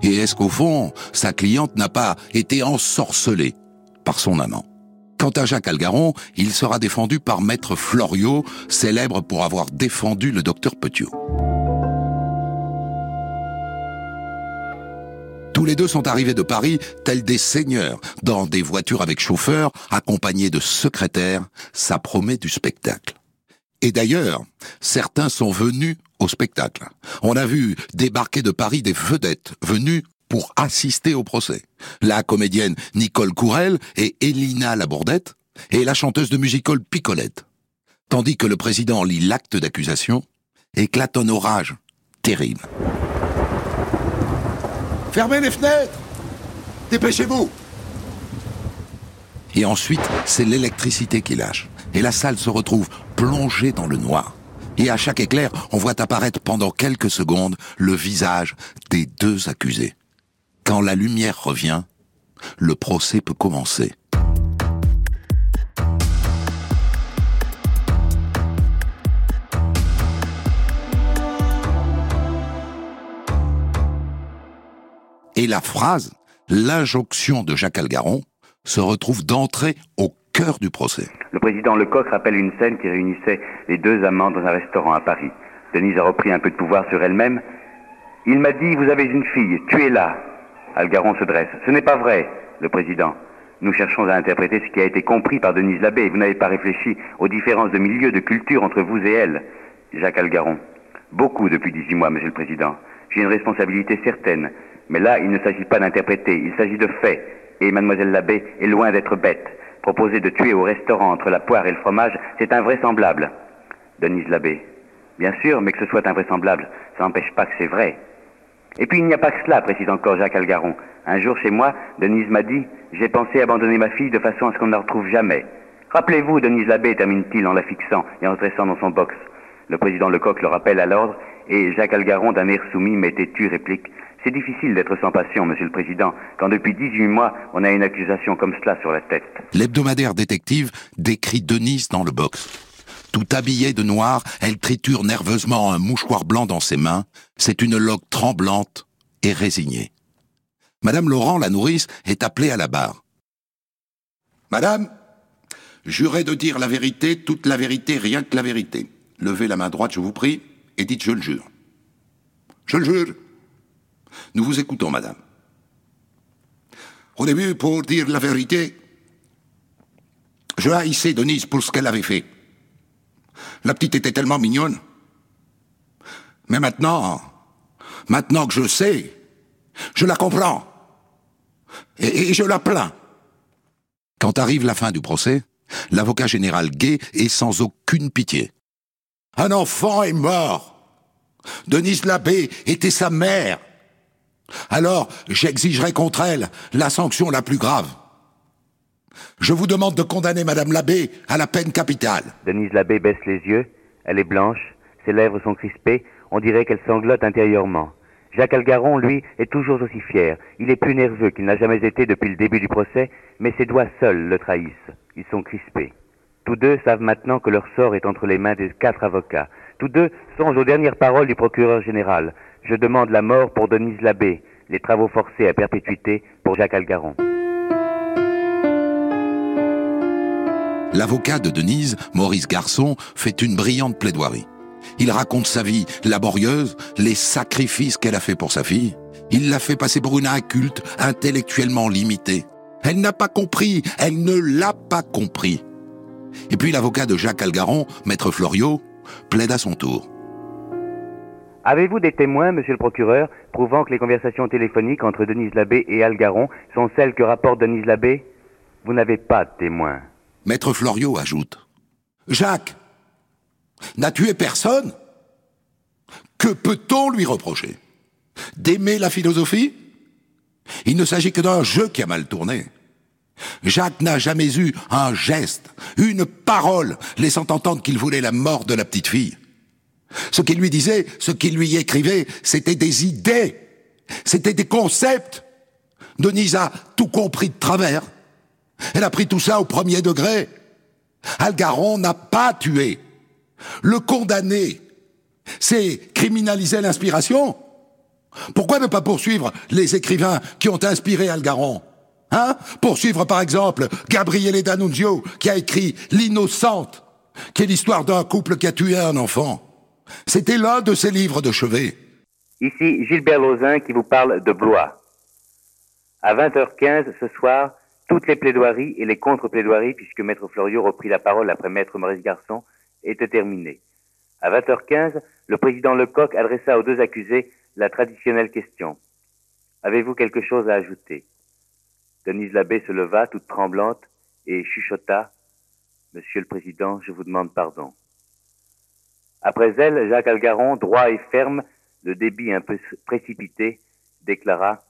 Et 0.03 0.15
est-ce 0.15 0.35
qu'au 0.35 0.49
fond, 0.49 0.91
sa 1.13 1.33
cliente 1.33 1.75
n'a 1.75 1.89
pas 1.89 2.15
été 2.33 2.63
ensorcelée 2.63 3.55
par 4.03 4.19
son 4.19 4.39
amant? 4.39 4.65
Quant 5.17 5.29
à 5.29 5.45
Jacques 5.45 5.67
Algaron, 5.67 6.13
il 6.35 6.51
sera 6.51 6.77
défendu 6.77 7.19
par 7.19 7.41
Maître 7.41 7.75
Floriot, 7.75 8.43
célèbre 8.67 9.21
pour 9.21 9.43
avoir 9.43 9.67
défendu 9.67 10.31
le 10.31 10.43
docteur 10.43 10.75
Petiot. 10.75 11.09
Tous 15.53 15.63
les 15.63 15.77
deux 15.77 15.87
sont 15.87 16.05
arrivés 16.05 16.33
de 16.33 16.41
Paris 16.41 16.79
tels 17.05 17.23
des 17.23 17.37
seigneurs, 17.37 18.01
dans 18.23 18.45
des 18.45 18.61
voitures 18.61 19.01
avec 19.01 19.21
chauffeurs, 19.21 19.71
accompagnés 19.89 20.49
de 20.49 20.59
secrétaires, 20.59 21.47
ça 21.71 21.97
promet 21.97 22.35
du 22.35 22.49
spectacle. 22.49 23.15
Et 23.81 23.93
d'ailleurs, 23.93 24.43
certains 24.81 25.29
sont 25.29 25.51
venus 25.51 25.95
au 26.25 26.27
spectacle. 26.27 26.87
On 27.21 27.35
a 27.35 27.45
vu 27.45 27.75
débarquer 27.93 28.41
de 28.41 28.51
Paris 28.51 28.81
des 28.81 28.93
vedettes 28.93 29.53
venues 29.61 30.03
pour 30.27 30.51
assister 30.55 31.13
au 31.13 31.23
procès. 31.23 31.61
La 32.01 32.23
comédienne 32.23 32.75
Nicole 32.95 33.33
Courel 33.33 33.77
et 33.95 34.15
Elina 34.19 34.75
Labourdette 34.75 35.35
et 35.71 35.85
la 35.85 35.93
chanteuse 35.93 36.29
de 36.29 36.37
musical 36.37 36.79
Picolette. 36.81 37.45
Tandis 38.09 38.37
que 38.37 38.47
le 38.47 38.57
président 38.57 39.03
lit 39.03 39.19
l'acte 39.19 39.55
d'accusation, 39.55 40.23
éclate 40.75 41.15
un 41.17 41.29
orage 41.29 41.75
terrible. 42.21 42.61
Fermez 45.11 45.39
les 45.39 45.51
fenêtres 45.51 45.97
Dépêchez-vous 46.91 47.49
Et 49.55 49.65
ensuite, 49.65 50.07
c'est 50.25 50.45
l'électricité 50.45 51.21
qui 51.21 51.35
lâche. 51.35 51.69
Et 51.93 52.01
la 52.01 52.11
salle 52.11 52.37
se 52.37 52.49
retrouve 52.49 52.89
plongée 53.15 53.71
dans 53.71 53.87
le 53.87 53.97
noir. 53.97 54.35
Et 54.77 54.89
à 54.89 54.97
chaque 54.97 55.19
éclair, 55.19 55.51
on 55.71 55.77
voit 55.77 55.99
apparaître 56.01 56.39
pendant 56.39 56.69
quelques 56.69 57.09
secondes 57.09 57.55
le 57.77 57.93
visage 57.93 58.55
des 58.89 59.05
deux 59.05 59.47
accusés. 59.47 59.93
Quand 60.63 60.81
la 60.81 60.95
lumière 60.95 61.41
revient, 61.41 61.83
le 62.57 62.75
procès 62.75 63.21
peut 63.21 63.33
commencer. 63.33 63.93
Et 75.37 75.47
la 75.47 75.61
phrase, 75.61 76.11
l'injonction 76.49 77.43
de 77.43 77.55
Jacques 77.55 77.77
Algaron, 77.77 78.23
se 78.65 78.79
retrouve 78.79 79.25
d'entrée 79.25 79.77
au 79.97 80.15
Le 81.31 81.39
président 81.39 81.77
Lecoq 81.77 82.09
rappelle 82.09 82.35
une 82.35 82.51
scène 82.59 82.77
qui 82.77 82.89
réunissait 82.89 83.39
les 83.69 83.77
deux 83.77 84.03
amants 84.03 84.31
dans 84.31 84.45
un 84.45 84.51
restaurant 84.51 84.91
à 84.91 84.99
Paris. 84.99 85.31
Denise 85.73 85.97
a 85.97 86.03
repris 86.03 86.29
un 86.29 86.39
peu 86.39 86.49
de 86.49 86.55
pouvoir 86.55 86.83
sur 86.89 87.01
elle-même 87.01 87.39
Il 88.25 88.39
m'a 88.39 88.51
dit, 88.51 88.75
vous 88.75 88.89
avez 88.89 89.05
une 89.05 89.23
fille, 89.23 89.61
tuez-la. 89.69 90.17
Algaron 90.75 91.15
se 91.15 91.23
dresse. 91.23 91.47
Ce 91.65 91.71
n'est 91.71 91.81
pas 91.81 91.95
vrai, 91.95 92.27
le 92.59 92.67
président. 92.67 93.15
Nous 93.61 93.71
cherchons 93.71 94.09
à 94.09 94.15
interpréter 94.15 94.59
ce 94.59 94.73
qui 94.73 94.81
a 94.81 94.83
été 94.83 95.03
compris 95.03 95.39
par 95.39 95.53
Denise 95.53 95.79
Labbé. 95.79 96.09
Vous 96.09 96.17
n'avez 96.17 96.35
pas 96.35 96.49
réfléchi 96.49 96.97
aux 97.19 97.29
différences 97.29 97.71
de 97.71 97.77
milieu, 97.77 98.11
de 98.11 98.19
culture 98.19 98.61
entre 98.61 98.81
vous 98.81 98.97
et 98.97 99.13
elle. 99.13 99.41
Jacques 99.93 100.17
Algaron. 100.17 100.57
Beaucoup 101.13 101.47
depuis 101.47 101.71
18 101.71 101.95
mois, 101.95 102.09
Monsieur 102.09 102.27
le 102.27 102.33
Président. 102.33 102.75
J'ai 103.09 103.21
une 103.21 103.27
responsabilité 103.27 104.01
certaine. 104.03 104.51
Mais 104.89 104.99
là, 104.99 105.17
il 105.17 105.29
ne 105.29 105.39
s'agit 105.39 105.63
pas 105.63 105.79
d'interpréter, 105.79 106.35
il 106.35 106.53
s'agit 106.57 106.77
de 106.77 106.87
faits. 107.01 107.23
Et 107.61 107.71
Mademoiselle 107.71 108.11
Labbé 108.11 108.43
est 108.59 108.67
loin 108.67 108.91
d'être 108.91 109.15
bête. 109.15 109.47
Proposer 109.85 110.19
de 110.19 110.29
tuer 110.29 110.55
au 110.55 110.63
restaurant 110.63 111.11
entre 111.11 111.29
la 111.29 111.39
poire 111.39 111.67
et 111.67 111.71
le 111.71 111.77
fromage, 111.77 112.17
c'est 112.39 112.51
invraisemblable. 112.51 113.29
Denise 113.99 114.27
Labbé. 114.29 114.65
Bien 115.19 115.31
sûr, 115.43 115.61
mais 115.61 115.71
que 115.71 115.77
ce 115.77 115.85
soit 115.91 116.07
invraisemblable, 116.07 116.67
ça 116.97 117.03
n'empêche 117.03 117.31
pas 117.35 117.45
que 117.45 117.51
c'est 117.59 117.67
vrai. 117.67 117.95
Et 118.79 118.87
puis 118.87 118.97
il 118.97 119.05
n'y 119.05 119.13
a 119.13 119.19
pas 119.19 119.29
que 119.29 119.45
cela, 119.45 119.61
précise 119.61 119.87
encore 119.87 120.17
Jacques 120.17 120.35
Algaron. 120.35 120.75
Un 121.05 121.21
jour 121.21 121.37
chez 121.37 121.51
moi, 121.51 121.75
Denise 121.99 122.27
m'a 122.29 122.41
dit 122.41 122.65
J'ai 122.93 123.09
pensé 123.09 123.39
abandonner 123.41 123.77
ma 123.77 123.91
fille 123.91 124.09
de 124.09 124.17
façon 124.17 124.47
à 124.47 124.53
ce 124.53 124.57
qu'on 124.57 124.65
ne 124.65 124.71
la 124.71 124.79
retrouve 124.79 125.07
jamais. 125.09 125.45
Rappelez-vous, 125.91 126.39
Denise 126.39 126.65
Labbé, 126.65 126.95
termine-t-il 126.95 127.45
en 127.45 127.53
la 127.53 127.61
fixant 127.61 128.05
et 128.23 128.27
en 128.27 128.33
se 128.33 128.39
dressant 128.39 128.65
dans 128.65 128.79
son 128.79 128.89
box. 128.89 129.13
Le 129.69 129.77
président 129.77 130.09
Lecoq 130.09 130.41
le 130.41 130.47
rappelle 130.47 130.79
à 130.79 130.87
l'ordre 130.87 131.15
et 131.47 131.73
Jacques 131.73 131.93
Algaron, 131.93 132.31
d'un 132.31 132.47
air 132.47 132.61
soumis 132.71 132.97
mais 132.97 133.11
têtu, 133.11 133.49
réplique 133.49 133.85
C'est 134.25 134.31
difficile 134.31 134.73
d'être 134.73 134.99
sans 135.01 135.11
passion, 135.11 135.45
monsieur 135.45 135.65
le 135.65 135.71
président, 135.71 136.11
quand 136.39 136.49
depuis 136.49 136.73
18 136.73 137.07
mois, 137.07 137.31
on 137.53 137.63
a 137.63 137.69
une 137.69 137.83
accusation 137.83 138.35
comme 138.35 138.55
cela 138.59 138.75
sur 138.81 138.91
la 138.91 139.01
tête. 139.01 139.23
L'hebdomadaire 139.53 140.15
détective 140.15 140.71
décrit 140.97 141.43
Denise 141.43 141.89
dans 141.89 142.03
le 142.03 142.11
box. 142.11 142.49
Tout 143.11 143.27
habillée 143.33 143.73
de 143.73 143.83
noir, 143.83 144.23
elle 144.41 144.57
triture 144.57 145.03
nerveusement 145.03 145.71
un 145.71 145.77
mouchoir 145.77 146.25
blanc 146.25 146.47
dans 146.47 146.59
ses 146.59 146.75
mains. 146.75 147.05
C'est 147.37 147.61
une 147.61 147.77
loque 147.77 148.09
tremblante 148.09 148.87
et 149.21 149.31
résignée. 149.31 149.91
Madame 150.81 151.07
Laurent, 151.07 151.37
la 151.37 151.51
nourrice, 151.51 151.85
est 152.05 152.23
appelée 152.23 152.49
à 152.49 152.57
la 152.57 152.67
barre. 152.67 153.03
Madame, 154.49 154.89
jurez 155.85 156.23
de 156.23 156.33
dire 156.33 156.57
la 156.57 156.67
vérité, 156.67 157.21
toute 157.21 157.45
la 157.45 157.57
vérité, 157.57 157.99
rien 157.99 158.23
que 158.23 158.35
la 158.35 158.41
vérité. 158.41 158.89
Levez 159.19 159.47
la 159.47 159.55
main 159.55 159.69
droite, 159.69 159.93
je 159.93 159.99
vous 159.99 160.13
prie, 160.13 160.41
et 160.79 160.85
dites 160.85 161.03
je 161.03 161.11
le 161.11 161.21
jure. 161.21 161.47
Je 162.65 162.77
le 162.77 162.85
jure. 162.85 163.15
Nous 164.33 164.43
vous 164.43 164.59
écoutons, 164.59 164.89
madame. 164.89 165.15
Au 167.17 167.25
début, 167.25 167.55
pour 167.55 167.81
dire 167.81 168.07
la 168.09 168.19
vérité, 168.19 168.77
je 170.57 170.69
haïssais 170.69 171.13
Denise 171.13 171.45
pour 171.45 171.63
ce 171.63 171.71
qu'elle 171.71 171.87
avait 171.87 172.01
fait. 172.01 172.25
La 173.63 173.73
petite 173.73 173.95
était 173.95 174.11
tellement 174.11 174.39
mignonne. 174.39 174.77
Mais 176.49 176.59
maintenant, 176.59 177.21
maintenant 178.09 178.47
que 178.47 178.53
je 178.53 178.67
sais, 178.67 179.13
je 179.95 180.05
la 180.05 180.15
comprends. 180.15 180.71
Et, 181.97 182.33
je 182.33 182.43
la 182.43 182.59
plains. 182.59 182.93
Quand 184.19 184.37
arrive 184.39 184.65
la 184.65 184.75
fin 184.75 184.91
du 184.91 185.01
procès, 185.01 185.43
l'avocat 185.91 186.27
général 186.27 186.69
Gay 186.69 186.99
est 187.13 187.29
sans 187.29 187.61
aucune 187.61 188.11
pitié. 188.11 188.51
Un 189.37 189.51
enfant 189.51 190.03
est 190.03 190.13
mort. 190.13 190.75
Denise 191.67 192.05
Labbé 192.05 192.49
était 192.65 192.91
sa 192.91 193.09
mère. 193.09 193.59
Alors, 194.69 195.07
j'exigerai 195.27 195.91
contre 195.91 196.21
elle 196.21 196.47
la 196.73 196.89
sanction 196.89 197.29
la 197.29 197.41
plus 197.41 197.57
grave. 197.57 197.87
Je 199.39 199.53
vous 199.53 199.67
demande 199.67 199.95
de 199.95 200.03
condamner 200.03 200.43
Madame 200.43 200.71
Labbé 200.71 201.09
à 201.27 201.37
la 201.37 201.47
peine 201.47 201.71
capitale. 201.71 202.23
Denise 202.45 202.73
Labbé 202.73 202.99
baisse 202.99 203.23
les 203.25 203.39
yeux. 203.45 203.65
Elle 204.03 204.19
est 204.19 204.23
blanche. 204.23 204.75
Ses 205.05 205.13
lèvres 205.13 205.39
sont 205.43 205.55
crispées. 205.55 206.03
On 206.31 206.39
dirait 206.39 206.65
qu'elle 206.65 206.79
sanglote 206.85 207.23
intérieurement. 207.23 207.91
Jacques 208.35 208.53
Algaron, 208.53 208.97
lui, 208.97 209.23
est 209.39 209.49
toujours 209.49 209.81
aussi 209.81 210.01
fier. 210.01 210.37
Il 210.59 210.69
est 210.69 210.75
plus 210.75 210.93
nerveux 210.93 211.29
qu'il 211.29 211.45
n'a 211.45 211.55
jamais 211.55 211.77
été 211.77 212.05
depuis 212.05 212.29
le 212.29 212.35
début 212.35 212.59
du 212.59 212.67
procès, 212.67 213.09
mais 213.39 213.53
ses 213.57 213.65
doigts 213.65 213.87
seuls 213.99 214.27
le 214.27 214.37
trahissent. 214.37 214.91
Ils 215.15 215.23
sont 215.31 215.41
crispés. 215.41 215.93
Tous 216.45 216.55
deux 216.57 216.77
savent 216.83 217.01
maintenant 217.01 217.39
que 217.39 217.49
leur 217.49 217.65
sort 217.75 217.95
est 217.95 218.05
entre 218.05 218.27
les 218.27 218.37
mains 218.37 218.55
des 218.55 218.71
quatre 218.79 219.03
avocats. 219.03 219.47
Tous 219.79 219.87
deux 219.87 220.09
songent 220.37 220.57
aux 220.57 220.65
dernières 220.65 220.97
paroles 220.97 221.27
du 221.27 221.35
procureur 221.35 221.81
général. 221.81 222.33
Je 222.67 222.75
demande 222.75 223.11
la 223.11 223.21
mort 223.21 223.53
pour 223.53 223.67
Denise 223.67 224.01
Labbé, 224.01 224.41
les 224.69 224.79
travaux 224.79 225.07
forcés 225.07 225.47
à 225.47 225.53
perpétuité 225.53 226.23
pour 226.43 226.55
Jacques 226.55 226.73
Algaron. 226.73 227.13
L'avocat 230.93 231.37
de 231.37 231.51
Denise, 231.51 231.95
Maurice 232.15 232.47
Garçon, 232.47 232.95
fait 233.15 233.43
une 233.43 233.55
brillante 233.55 233.99
plaidoirie. 233.99 234.47
Il 234.97 235.11
raconte 235.11 235.45
sa 235.45 235.61
vie 235.61 235.85
laborieuse, 236.03 236.75
les 236.97 237.13
sacrifices 237.13 237.97
qu'elle 237.97 238.15
a 238.15 238.19
fait 238.19 238.35
pour 238.35 238.51
sa 238.51 238.63
fille. 238.63 238.95
Il 239.29 239.51
l'a 239.51 239.59
fait 239.59 239.75
passer 239.75 240.01
pour 240.01 240.17
une 240.17 240.27
inculte, 240.27 240.81
intellectuellement 240.97 241.87
limitée. 241.87 242.45
Elle 242.83 242.99
n'a 242.99 243.13
pas 243.13 243.27
compris, 243.27 243.83
elle 243.99 244.23
ne 244.23 244.39
l'a 244.39 244.73
pas 244.73 245.03
compris. 245.03 245.63
Et 246.49 246.57
puis 246.57 246.71
l'avocat 246.71 247.05
de 247.05 247.17
Jacques 247.17 247.41
Algaron, 247.43 247.85
maître 248.05 248.31
Florio, 248.31 248.81
plaide 249.29 249.51
à 249.51 249.59
son 249.59 249.73
tour. 249.73 250.09
Avez-vous 251.67 251.99
des 251.99 252.11
témoins, 252.11 252.51
monsieur 252.51 252.73
le 252.73 252.77
procureur, 252.77 253.27
prouvant 253.51 253.83
que 253.83 253.91
les 253.91 253.97
conversations 253.97 254.47
téléphoniques 254.47 255.03
entre 255.03 255.25
Denise 255.25 255.53
Labbé 255.55 255.83
et 255.87 256.03
Algaron 256.03 256.47
sont 256.75 256.91
celles 256.95 257.15
que 257.15 257.23
rapporte 257.23 257.59
Denise 257.59 257.85
Labbé? 257.85 258.23
Vous 258.85 258.93
n'avez 258.93 259.17
pas 259.17 259.45
de 259.45 259.49
témoins. 259.57 259.99
Maître 260.45 260.73
Florio 260.73 261.17
ajoute. 261.17 261.57
Jacques 262.27 262.75
n'a 263.97 264.11
tué 264.11 264.35
personne? 264.35 264.93
Que 266.37 266.49
peut-on 266.53 267.09
lui 267.09 267.25
reprocher? 267.25 267.77
D'aimer 268.57 268.99
la 268.99 269.09
philosophie? 269.09 269.73
Il 270.85 270.97
ne 270.97 271.05
s'agit 271.05 271.31
que 271.31 271.41
d'un 271.41 271.63
jeu 271.63 271.87
qui 271.87 272.03
a 272.03 272.05
mal 272.05 272.27
tourné. 272.27 272.65
Jacques 273.63 274.01
n'a 274.01 274.19
jamais 274.19 274.59
eu 274.59 274.71
un 274.91 275.15
geste, 275.15 275.73
une 275.97 276.25
parole 276.25 276.95
laissant 277.17 277.47
entendre 277.49 277.81
qu'il 277.81 277.97
voulait 277.97 278.21
la 278.21 278.31
mort 278.31 278.65
de 278.65 278.75
la 278.75 278.85
petite 278.85 279.07
fille. 279.07 279.35
Ce 280.31 280.41
qu'il 280.41 280.59
lui 280.59 280.69
disait, 280.69 281.05
ce 281.19 281.31
qu'il 281.31 281.55
lui 281.55 281.75
écrivait, 281.75 282.27
c'était 282.43 282.75
des 282.75 283.05
idées, 283.05 283.59
c'était 284.23 284.53
des 284.53 284.65
concepts. 284.65 285.43
Denise 286.19 286.55
a 286.55 286.71
tout 286.95 287.07
compris 287.07 287.49
de 287.49 287.59
travers. 287.59 288.03
Elle 288.93 289.03
a 289.03 289.09
pris 289.09 289.27
tout 289.27 289.39
ça 289.39 289.59
au 289.59 289.65
premier 289.65 290.01
degré. 290.01 290.49
Algaron 291.39 291.97
n'a 291.97 292.13
pas 292.13 292.53
tué. 292.53 292.99
Le 293.81 293.99
condamner, 293.99 294.81
c'est 295.59 296.13
criminaliser 296.13 296.81
l'inspiration. 296.81 297.55
Pourquoi 298.53 298.79
ne 298.79 298.87
pas 298.87 299.01
poursuivre 299.01 299.51
les 299.71 299.95
écrivains 299.95 300.41
qui 300.59 300.69
ont 300.69 300.83
inspiré 300.83 301.29
Algaron 301.29 301.81
Hein? 302.31 302.57
Poursuivre 302.81 303.25
par 303.25 303.39
exemple 303.39 303.87
Gabriele 304.09 304.61
D'Annunzio 304.61 305.23
qui 305.39 305.49
a 305.49 305.55
écrit 305.55 305.95
L'innocente, 306.11 307.03
qui 307.53 307.63
est 307.63 307.67
l'histoire 307.67 308.03
d'un 308.03 308.23
couple 308.23 308.57
qui 308.57 308.67
a 308.67 308.71
tué 308.71 308.97
un 308.97 309.15
enfant. 309.15 309.64
C'était 310.27 310.57
l'un 310.57 310.81
de 310.81 310.93
ses 310.93 311.11
livres 311.11 311.41
de 311.41 311.51
chevet. 311.51 311.93
Ici 312.61 313.05
Gilbert 313.05 313.39
Lauzin 313.39 313.79
qui 313.79 313.91
vous 313.91 314.03
parle 314.03 314.43
de 314.43 314.51
Blois. 314.51 315.01
À 316.21 316.33
20h15 316.35 317.13
ce 317.19 317.27
soir, 317.29 317.75
toutes 318.07 318.27
les 318.27 318.35
plaidoiries 318.35 318.95
et 318.97 319.05
les 319.05 319.17
contre-plaidoiries, 319.17 319.93
puisque 319.93 320.19
Maître 320.21 320.47
Florio 320.47 320.83
reprit 320.83 321.09
la 321.09 321.19
parole 321.19 321.49
après 321.49 321.69
Maître 321.69 321.97
Maurice 321.97 322.21
Garçon, 322.21 322.63
étaient 323.03 323.27
terminées. 323.27 323.81
À 324.41 324.49
20h15, 324.51 325.21
le 325.47 325.57
président 325.57 325.95
Lecoq 325.95 326.35
adressa 326.35 326.77
aux 326.77 326.83
deux 326.83 326.99
accusés 326.99 327.51
la 327.75 327.89
traditionnelle 327.89 328.51
question. 328.51 328.97
Avez-vous 329.83 330.15
quelque 330.15 330.41
chose 330.41 330.69
à 330.69 330.75
ajouter? 330.75 331.25
Denise 332.25 332.53
Labbé 332.53 332.83
se 332.87 332.91
leva, 332.91 333.27
toute 333.27 333.47
tremblante, 333.47 334.01
et 334.47 334.63
chuchota 334.63 335.31
Monsieur 336.13 336.39
le 336.39 336.45
Président, 336.45 337.01
je 337.01 337.11
vous 337.11 337.23
demande 337.23 337.53
pardon. 337.53 337.93
Après 339.45 339.75
elle, 339.77 340.09
Jacques 340.09 340.25
Algaron, 340.25 340.75
droit 340.75 341.11
et 341.11 341.19
ferme, 341.31 341.61
le 342.03 342.15
débit 342.15 342.51
un 342.51 342.61
peu 342.61 342.79
précipité, 343.05 343.79
déclara 344.23 344.83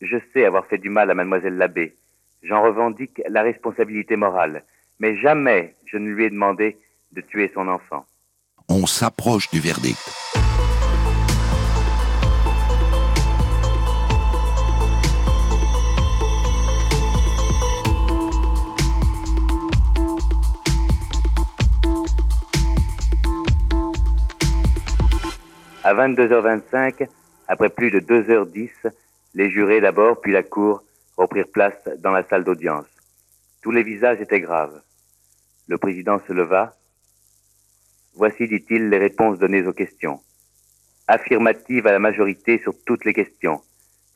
Je 0.00 0.16
sais 0.32 0.46
avoir 0.46 0.66
fait 0.66 0.78
du 0.78 0.88
mal 0.88 1.10
à 1.10 1.14
mademoiselle 1.14 1.58
Labbé. 1.58 1.94
J'en 2.42 2.62
revendique 2.62 3.20
la 3.28 3.42
responsabilité 3.42 4.16
morale. 4.16 4.64
Mais 4.98 5.14
jamais 5.18 5.76
je 5.84 5.98
ne 5.98 6.08
lui 6.08 6.24
ai 6.24 6.30
demandé 6.30 6.78
de 7.12 7.20
tuer 7.20 7.50
son 7.52 7.68
enfant. 7.68 8.06
On 8.70 8.86
s'approche 8.86 9.50
du 9.50 9.60
verdict. 9.60 10.25
À 25.86 25.94
22h25, 25.94 27.06
après 27.46 27.68
plus 27.68 27.92
de 27.92 28.00
2h10, 28.00 28.70
les 29.34 29.50
jurés 29.50 29.80
d'abord, 29.80 30.20
puis 30.20 30.32
la 30.32 30.42
cour, 30.42 30.82
reprirent 31.16 31.46
place 31.46 31.78
dans 31.98 32.10
la 32.10 32.24
salle 32.24 32.42
d'audience. 32.42 32.86
Tous 33.62 33.70
les 33.70 33.84
visages 33.84 34.20
étaient 34.20 34.40
graves. 34.40 34.82
Le 35.68 35.78
président 35.78 36.18
se 36.26 36.32
leva. 36.32 36.74
Voici, 38.16 38.48
dit-il, 38.48 38.88
les 38.88 38.98
réponses 38.98 39.38
données 39.38 39.64
aux 39.64 39.72
questions. 39.72 40.18
affirmative 41.06 41.86
à 41.86 41.92
la 41.92 42.00
majorité 42.00 42.58
sur 42.58 42.74
toutes 42.84 43.04
les 43.04 43.14
questions, 43.14 43.60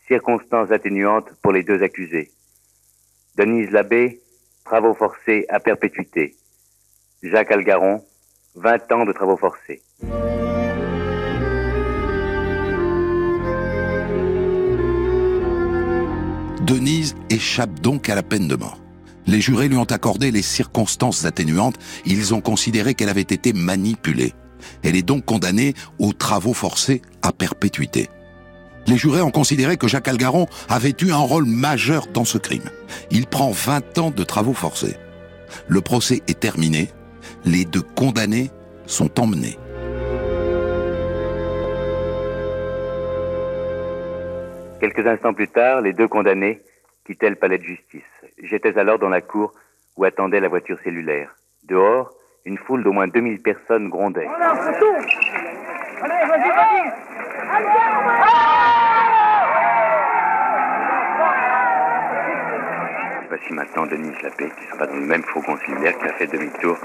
circonstances 0.09 0.73
atténuantes 0.73 1.31
pour 1.41 1.53
les 1.53 1.63
deux 1.63 1.85
accusés. 1.85 2.33
Denise 3.37 3.71
Labbé, 3.71 4.21
travaux 4.65 4.95
forcés 4.95 5.47
à 5.49 5.61
perpétuité. 5.61 6.35
Jacques 7.23 7.53
Algaron, 7.53 8.05
20 8.57 8.91
ans 8.91 9.05
de 9.05 9.13
travaux 9.13 9.37
forcés. 9.37 9.83
Denise 16.71 17.17
échappe 17.31 17.81
donc 17.81 18.09
à 18.09 18.15
la 18.15 18.23
peine 18.23 18.47
de 18.47 18.55
mort. 18.55 18.79
Les 19.27 19.41
jurés 19.41 19.67
lui 19.67 19.77
ont 19.77 19.83
accordé 19.83 20.31
les 20.31 20.41
circonstances 20.41 21.25
atténuantes, 21.25 21.75
ils 22.07 22.33
ont 22.33 22.41
considéré 22.41 22.95
qu'elle 22.95 23.09
avait 23.09 23.23
été 23.23 23.53
manipulée. 23.53 24.35
Elle 24.85 24.95
est 24.95 25.03
donc 25.03 25.25
condamnée 25.25 25.75
aux 25.99 26.13
travaux 26.13 26.55
forcés 26.55 27.03
à 27.23 27.33
perpétuité. 27.33 28.09
Les 28.87 28.97
jurés 28.97 29.21
ont 29.21 29.33
considéré 29.33 29.77
que 29.79 29.89
Jacques 29.89 30.07
Algaron 30.07 30.47
avait 30.69 30.95
eu 31.03 31.11
un 31.11 31.17
rôle 31.17 31.45
majeur 31.45 32.07
dans 32.07 32.25
ce 32.25 32.39
crime. 32.39 32.71
Il 33.11 33.27
prend 33.27 33.51
20 33.51 33.99
ans 33.99 34.13
de 34.13 34.23
travaux 34.23 34.55
forcés. 34.55 34.97
Le 35.67 35.81
procès 35.81 36.23
est 36.29 36.39
terminé. 36.39 36.93
Les 37.45 37.65
deux 37.65 37.83
condamnés 37.83 38.53
sont 38.87 39.19
emmenés. 39.19 39.59
Quelques 44.81 45.07
instants 45.07 45.35
plus 45.35 45.49
tard, 45.49 45.83
les 45.83 45.93
deux 45.93 46.09
condamnés 46.09 46.63
quittaient 47.05 47.29
le 47.29 47.37
palais 47.37 47.59
de 47.59 47.65
justice. 47.65 48.03
J'étais 48.43 48.79
alors 48.79 48.99
dans 48.99 49.11
la 49.11 49.21
cour 49.21 49.53
où 49.99 50.05
attendait 50.05 50.41
la 50.41 50.49
voiture 50.49 50.79
cellulaire. 50.83 51.35
Dehors, 51.65 52.11
une 52.47 52.57
foule 52.57 52.83
d'au 52.83 52.93
moins 52.93 53.07
2000 53.07 53.43
personnes 53.43 53.91
grondait. 53.91 54.27
Voici 63.29 63.53
maintenant 63.53 63.87
Denise 63.87 64.23
Lappé 64.23 64.49
qui 64.49 64.67
s'en 64.71 64.77
va 64.79 64.87
dans 64.87 64.97
le 64.97 65.07
même 65.07 65.23
fourgon 65.25 65.59
cellulaire 65.59 65.99
qui 65.99 66.07
a 66.07 66.13
fait 66.15 66.27
demi-tour, 66.27 66.79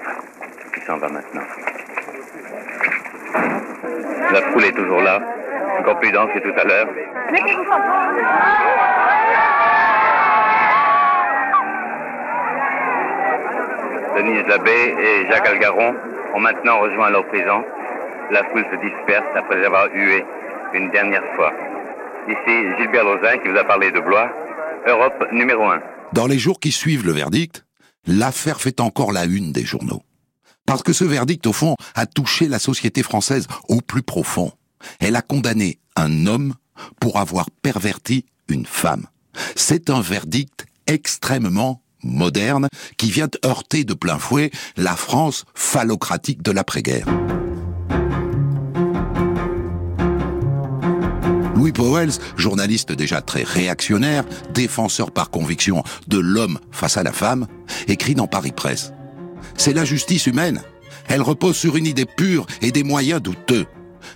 qui 0.74 0.82
s'en 0.82 0.98
va 0.98 1.08
maintenant. 1.08 1.44
La 4.34 4.42
foule 4.42 4.66
est 4.66 4.74
toujours 4.74 5.02
là, 5.02 5.35
encore 5.80 6.00
plus 6.00 6.12
dense 6.12 6.30
que 6.34 6.40
tout 6.40 6.60
à 6.60 6.64
l'heure. 6.64 6.88
Denise 14.16 14.48
Labbé 14.48 14.96
et 14.98 15.28
Jacques 15.30 15.48
Algaron 15.48 15.94
ont 16.34 16.40
maintenant 16.40 16.80
rejoint 16.80 17.10
leur 17.10 17.28
prison. 17.28 17.64
La 18.32 18.44
foule 18.46 18.66
se 18.72 18.78
disperse 18.78 19.26
après 19.36 19.64
avoir 19.66 19.88
hué 19.94 20.24
une 20.74 20.90
dernière 20.92 21.24
fois. 21.36 21.52
Ici 22.28 22.66
Gilbert 22.80 23.04
Lozin 23.04 23.38
qui 23.38 23.50
vous 23.50 23.58
a 23.58 23.64
parlé 23.64 23.92
de 23.92 24.00
Blois, 24.00 24.30
Europe 24.88 25.26
numéro 25.32 25.64
1. 25.64 25.82
Dans 26.14 26.28
les 26.28 26.40
jours 26.40 26.60
qui 26.60 26.72
suivent 26.72 27.06
le 27.06 27.12
verdict, 27.12 27.66
l'affaire 28.08 28.62
fait 28.62 28.80
encore 28.80 29.12
la 29.12 29.26
une 29.26 29.52
des 29.52 29.66
journaux. 29.66 30.02
Parce 30.66 30.82
que 30.82 30.94
ce 30.94 31.04
verdict, 31.04 31.46
au 31.46 31.54
fond, 31.54 31.76
a 31.94 32.06
touché 32.06 32.48
la 32.48 32.58
société 32.58 33.04
française 33.04 33.48
au 33.70 33.82
plus 33.82 34.02
profond. 34.02 34.52
Elle 35.00 35.16
a 35.16 35.22
condamné 35.22 35.80
un 35.96 36.28
homme 36.28 36.54
pour 37.00 37.20
avoir 37.20 37.50
perverti 37.50 38.26
une 38.50 38.66
femme. 38.66 39.08
C'est 39.56 39.90
un 39.90 40.02
verdict 40.02 40.66
extrêmement 40.88 41.82
moderne 42.04 42.68
qui 42.98 43.10
vient 43.10 43.30
heurter 43.44 43.84
de 43.84 43.94
plein 43.94 44.20
fouet 44.20 44.52
la 44.78 44.96
France 44.96 45.46
phallocratique 45.54 46.42
de 46.42 46.52
l'après-guerre. 46.52 47.08
Louis 51.56 51.72
Powell, 51.72 52.12
journaliste 52.38 52.92
déjà 52.92 53.22
très 53.22 53.44
réactionnaire, 53.44 54.24
défenseur 54.54 55.12
par 55.12 55.32
conviction 55.32 55.84
de 56.08 56.20
l'homme 56.20 56.60
face 56.72 56.98
à 56.98 57.04
la 57.04 57.14
femme, 57.14 57.48
écrit 57.88 58.14
dans 58.14 58.28
Paris 58.28 58.52
Presse. 58.52 58.92
C'est 59.58 59.74
la 59.74 59.86
justice 59.86 60.28
humaine. 60.28 60.62
Elle 61.08 61.22
repose 61.22 61.56
sur 61.56 61.78
une 61.78 61.86
idée 61.86 62.06
pure 62.06 62.46
et 62.62 62.72
des 62.72 62.84
moyens 62.84 63.22
douteux. 63.22 63.66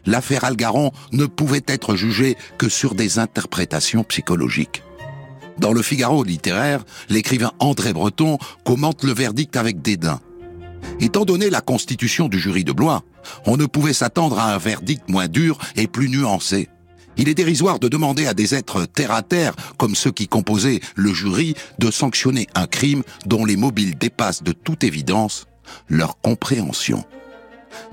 L'affaire 0.06 0.44
Algaron 0.44 0.92
ne 1.12 1.26
pouvait 1.26 1.64
être 1.68 1.96
jugée 1.96 2.38
que 2.58 2.70
sur 2.70 2.96
des 2.96 3.20
interprétations 3.20 4.04
psychologiques. 4.04 4.84
Dans 5.58 5.74
le 5.74 5.82
Figaro 5.82 6.24
littéraire, 6.24 6.86
l'écrivain 7.10 7.52
André 7.60 7.92
Breton 7.92 8.38
commente 8.64 9.04
le 9.04 9.14
verdict 9.14 9.58
avec 9.58 9.82
dédain. 9.82 10.22
Étant 11.02 11.26
donné 11.26 11.50
la 11.50 11.62
constitution 11.62 12.30
du 12.30 12.40
jury 12.40 12.64
de 12.64 12.72
Blois, 12.72 13.04
on 13.46 13.58
ne 13.58 13.66
pouvait 13.66 13.94
s'attendre 13.94 14.40
à 14.40 14.54
un 14.54 14.58
verdict 14.58 15.10
moins 15.10 15.28
dur 15.28 15.58
et 15.76 15.88
plus 15.88 16.10
nuancé. 16.10 16.70
Il 17.18 17.28
est 17.28 17.36
dérisoire 17.36 17.80
de 17.80 17.90
demander 17.90 18.28
à 18.28 18.34
des 18.34 18.56
êtres 18.56 18.86
terre 18.86 19.12
à 19.12 19.22
terre, 19.22 19.54
comme 19.78 19.96
ceux 19.96 20.12
qui 20.12 20.30
composaient 20.30 20.80
le 20.96 21.14
jury, 21.14 21.54
de 21.78 21.92
sanctionner 21.92 22.48
un 22.56 22.66
crime 22.66 23.04
dont 23.26 23.44
les 23.44 23.58
mobiles 23.58 23.98
dépassent 23.98 24.44
de 24.44 24.54
toute 24.54 24.86
évidence 24.86 25.46
leur 25.90 26.20
compréhension. 26.22 27.04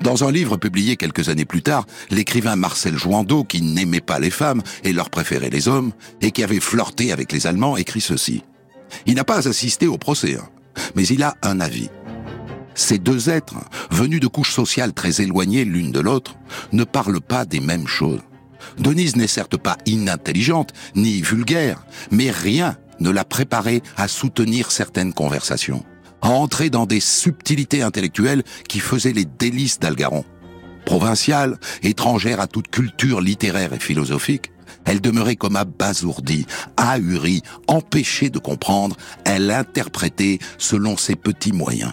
Dans 0.01 0.25
un 0.25 0.33
livre 0.33 0.57
publié 0.57 0.97
quelques 0.97 1.29
années 1.29 1.45
plus 1.45 1.63
tard, 1.63 1.87
l'écrivain 2.11 2.57
Marcel 2.57 2.97
Joandeau, 2.97 3.45
qui 3.45 3.63
n'aimait 3.63 4.01
pas 4.01 4.19
les 4.19 4.31
femmes 4.31 4.63
et 4.85 4.93
leur 4.93 5.11
préférait 5.11 5.51
les 5.51 5.69
hommes, 5.69 5.93
et 6.21 6.31
qui 6.31 6.45
avait 6.45 6.61
flirté 6.61 7.13
avec 7.13 7.33
les 7.33 7.47
Allemands, 7.47 7.77
écrit 7.77 8.01
ceci. 8.01 8.43
Il 9.07 9.15
n'a 9.15 9.25
pas 9.25 9.49
assisté 9.49 9.87
au 9.87 9.99
procès, 9.99 10.37
hein, 10.37 10.49
mais 10.95 11.07
il 11.07 11.23
a 11.23 11.35
un 11.43 11.61
avis. 11.61 11.89
Ces 12.75 12.99
deux 12.99 13.31
êtres, 13.31 13.57
venus 13.91 14.21
de 14.21 14.27
couches 14.27 14.53
sociales 14.53 14.93
très 14.93 15.23
éloignées 15.23 15.65
l'une 15.65 15.93
de 15.93 16.01
l'autre, 16.01 16.37
ne 16.73 16.85
parlent 16.85 17.23
pas 17.23 17.45
des 17.45 17.61
mêmes 17.61 17.89
choses. 17.89 18.21
Denise 18.79 19.17
n'est 19.17 19.27
certes 19.27 19.57
pas 19.57 19.79
inintelligente, 19.87 20.73
ni 20.95 21.23
vulgaire, 21.23 21.87
mais 22.11 22.31
rien 22.31 22.77
ne 23.01 23.11
l'a 23.11 23.25
préparée 23.25 23.83
à 23.97 24.09
soutenir 24.09 24.71
certaines 24.71 25.13
conversations 25.13 25.85
à 26.27 26.31
entrer 26.31 26.71
dans 26.71 26.87
des 26.87 26.99
subtilités 26.99 27.83
intellectuelles 27.83 28.43
qui 28.69 28.81
faisaient 28.81 29.13
les 29.13 29.25
délices 29.25 29.79
d'Algaron. 29.79 30.25
Provinciale, 30.85 31.57
étrangère 31.85 32.41
à 32.41 32.49
toute 32.49 32.69
culture 32.69 33.21
littéraire 33.21 33.73
et 33.73 33.79
philosophique, 33.79 34.51
elle 34.85 35.01
demeurait 35.01 35.37
comme 35.37 35.55
abasourdie, 35.55 36.47
ahurie, 36.77 37.43
empêchée 37.69 38.29
de 38.29 38.41
comprendre, 38.41 38.97
elle 39.25 39.53
interprétait 39.53 40.41
selon 40.59 40.97
ses 40.97 41.15
petits 41.15 41.53
moyens. 41.53 41.93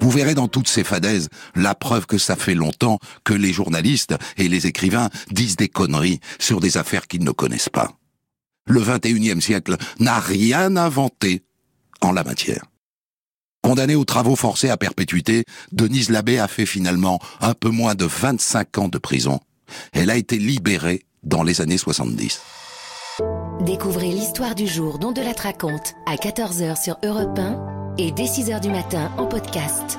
Vous 0.00 0.10
verrez 0.10 0.34
dans 0.34 0.48
toutes 0.48 0.68
ces 0.68 0.84
fadaises 0.84 1.30
la 1.54 1.74
preuve 1.74 2.04
que 2.04 2.18
ça 2.18 2.36
fait 2.36 2.54
longtemps 2.54 2.98
que 3.24 3.32
les 3.32 3.54
journalistes 3.54 4.14
et 4.36 4.48
les 4.48 4.66
écrivains 4.66 5.08
disent 5.30 5.56
des 5.56 5.68
conneries 5.68 6.20
sur 6.38 6.60
des 6.60 6.76
affaires 6.76 7.06
qu'ils 7.06 7.24
ne 7.24 7.30
connaissent 7.30 7.70
pas. 7.70 8.01
Le 8.66 8.80
XXIe 8.80 9.40
siècle 9.40 9.76
n'a 9.98 10.18
rien 10.18 10.76
inventé 10.76 11.42
en 12.00 12.12
la 12.12 12.24
matière. 12.24 12.64
Condamnée 13.62 13.94
aux 13.94 14.04
travaux 14.04 14.36
forcés 14.36 14.70
à 14.70 14.76
perpétuité, 14.76 15.44
Denise 15.70 16.10
Labbé 16.10 16.38
a 16.38 16.48
fait 16.48 16.66
finalement 16.66 17.20
un 17.40 17.54
peu 17.54 17.70
moins 17.70 17.94
de 17.94 18.04
25 18.04 18.78
ans 18.78 18.88
de 18.88 18.98
prison. 18.98 19.40
Elle 19.92 20.10
a 20.10 20.16
été 20.16 20.36
libérée 20.36 21.04
dans 21.22 21.44
les 21.44 21.60
années 21.60 21.78
70. 21.78 22.40
Découvrez 23.60 24.08
l'histoire 24.08 24.56
du 24.56 24.66
jour 24.66 24.98
dont 24.98 25.12
de 25.12 25.20
la 25.20 25.32
raconte 25.32 25.94
à 26.06 26.16
14h 26.16 26.82
sur 26.82 26.98
Europe 27.04 27.38
1 27.38 27.94
et 27.98 28.10
dès 28.10 28.24
6h 28.24 28.60
du 28.60 28.70
matin 28.70 29.12
en 29.18 29.26
podcast. 29.26 29.98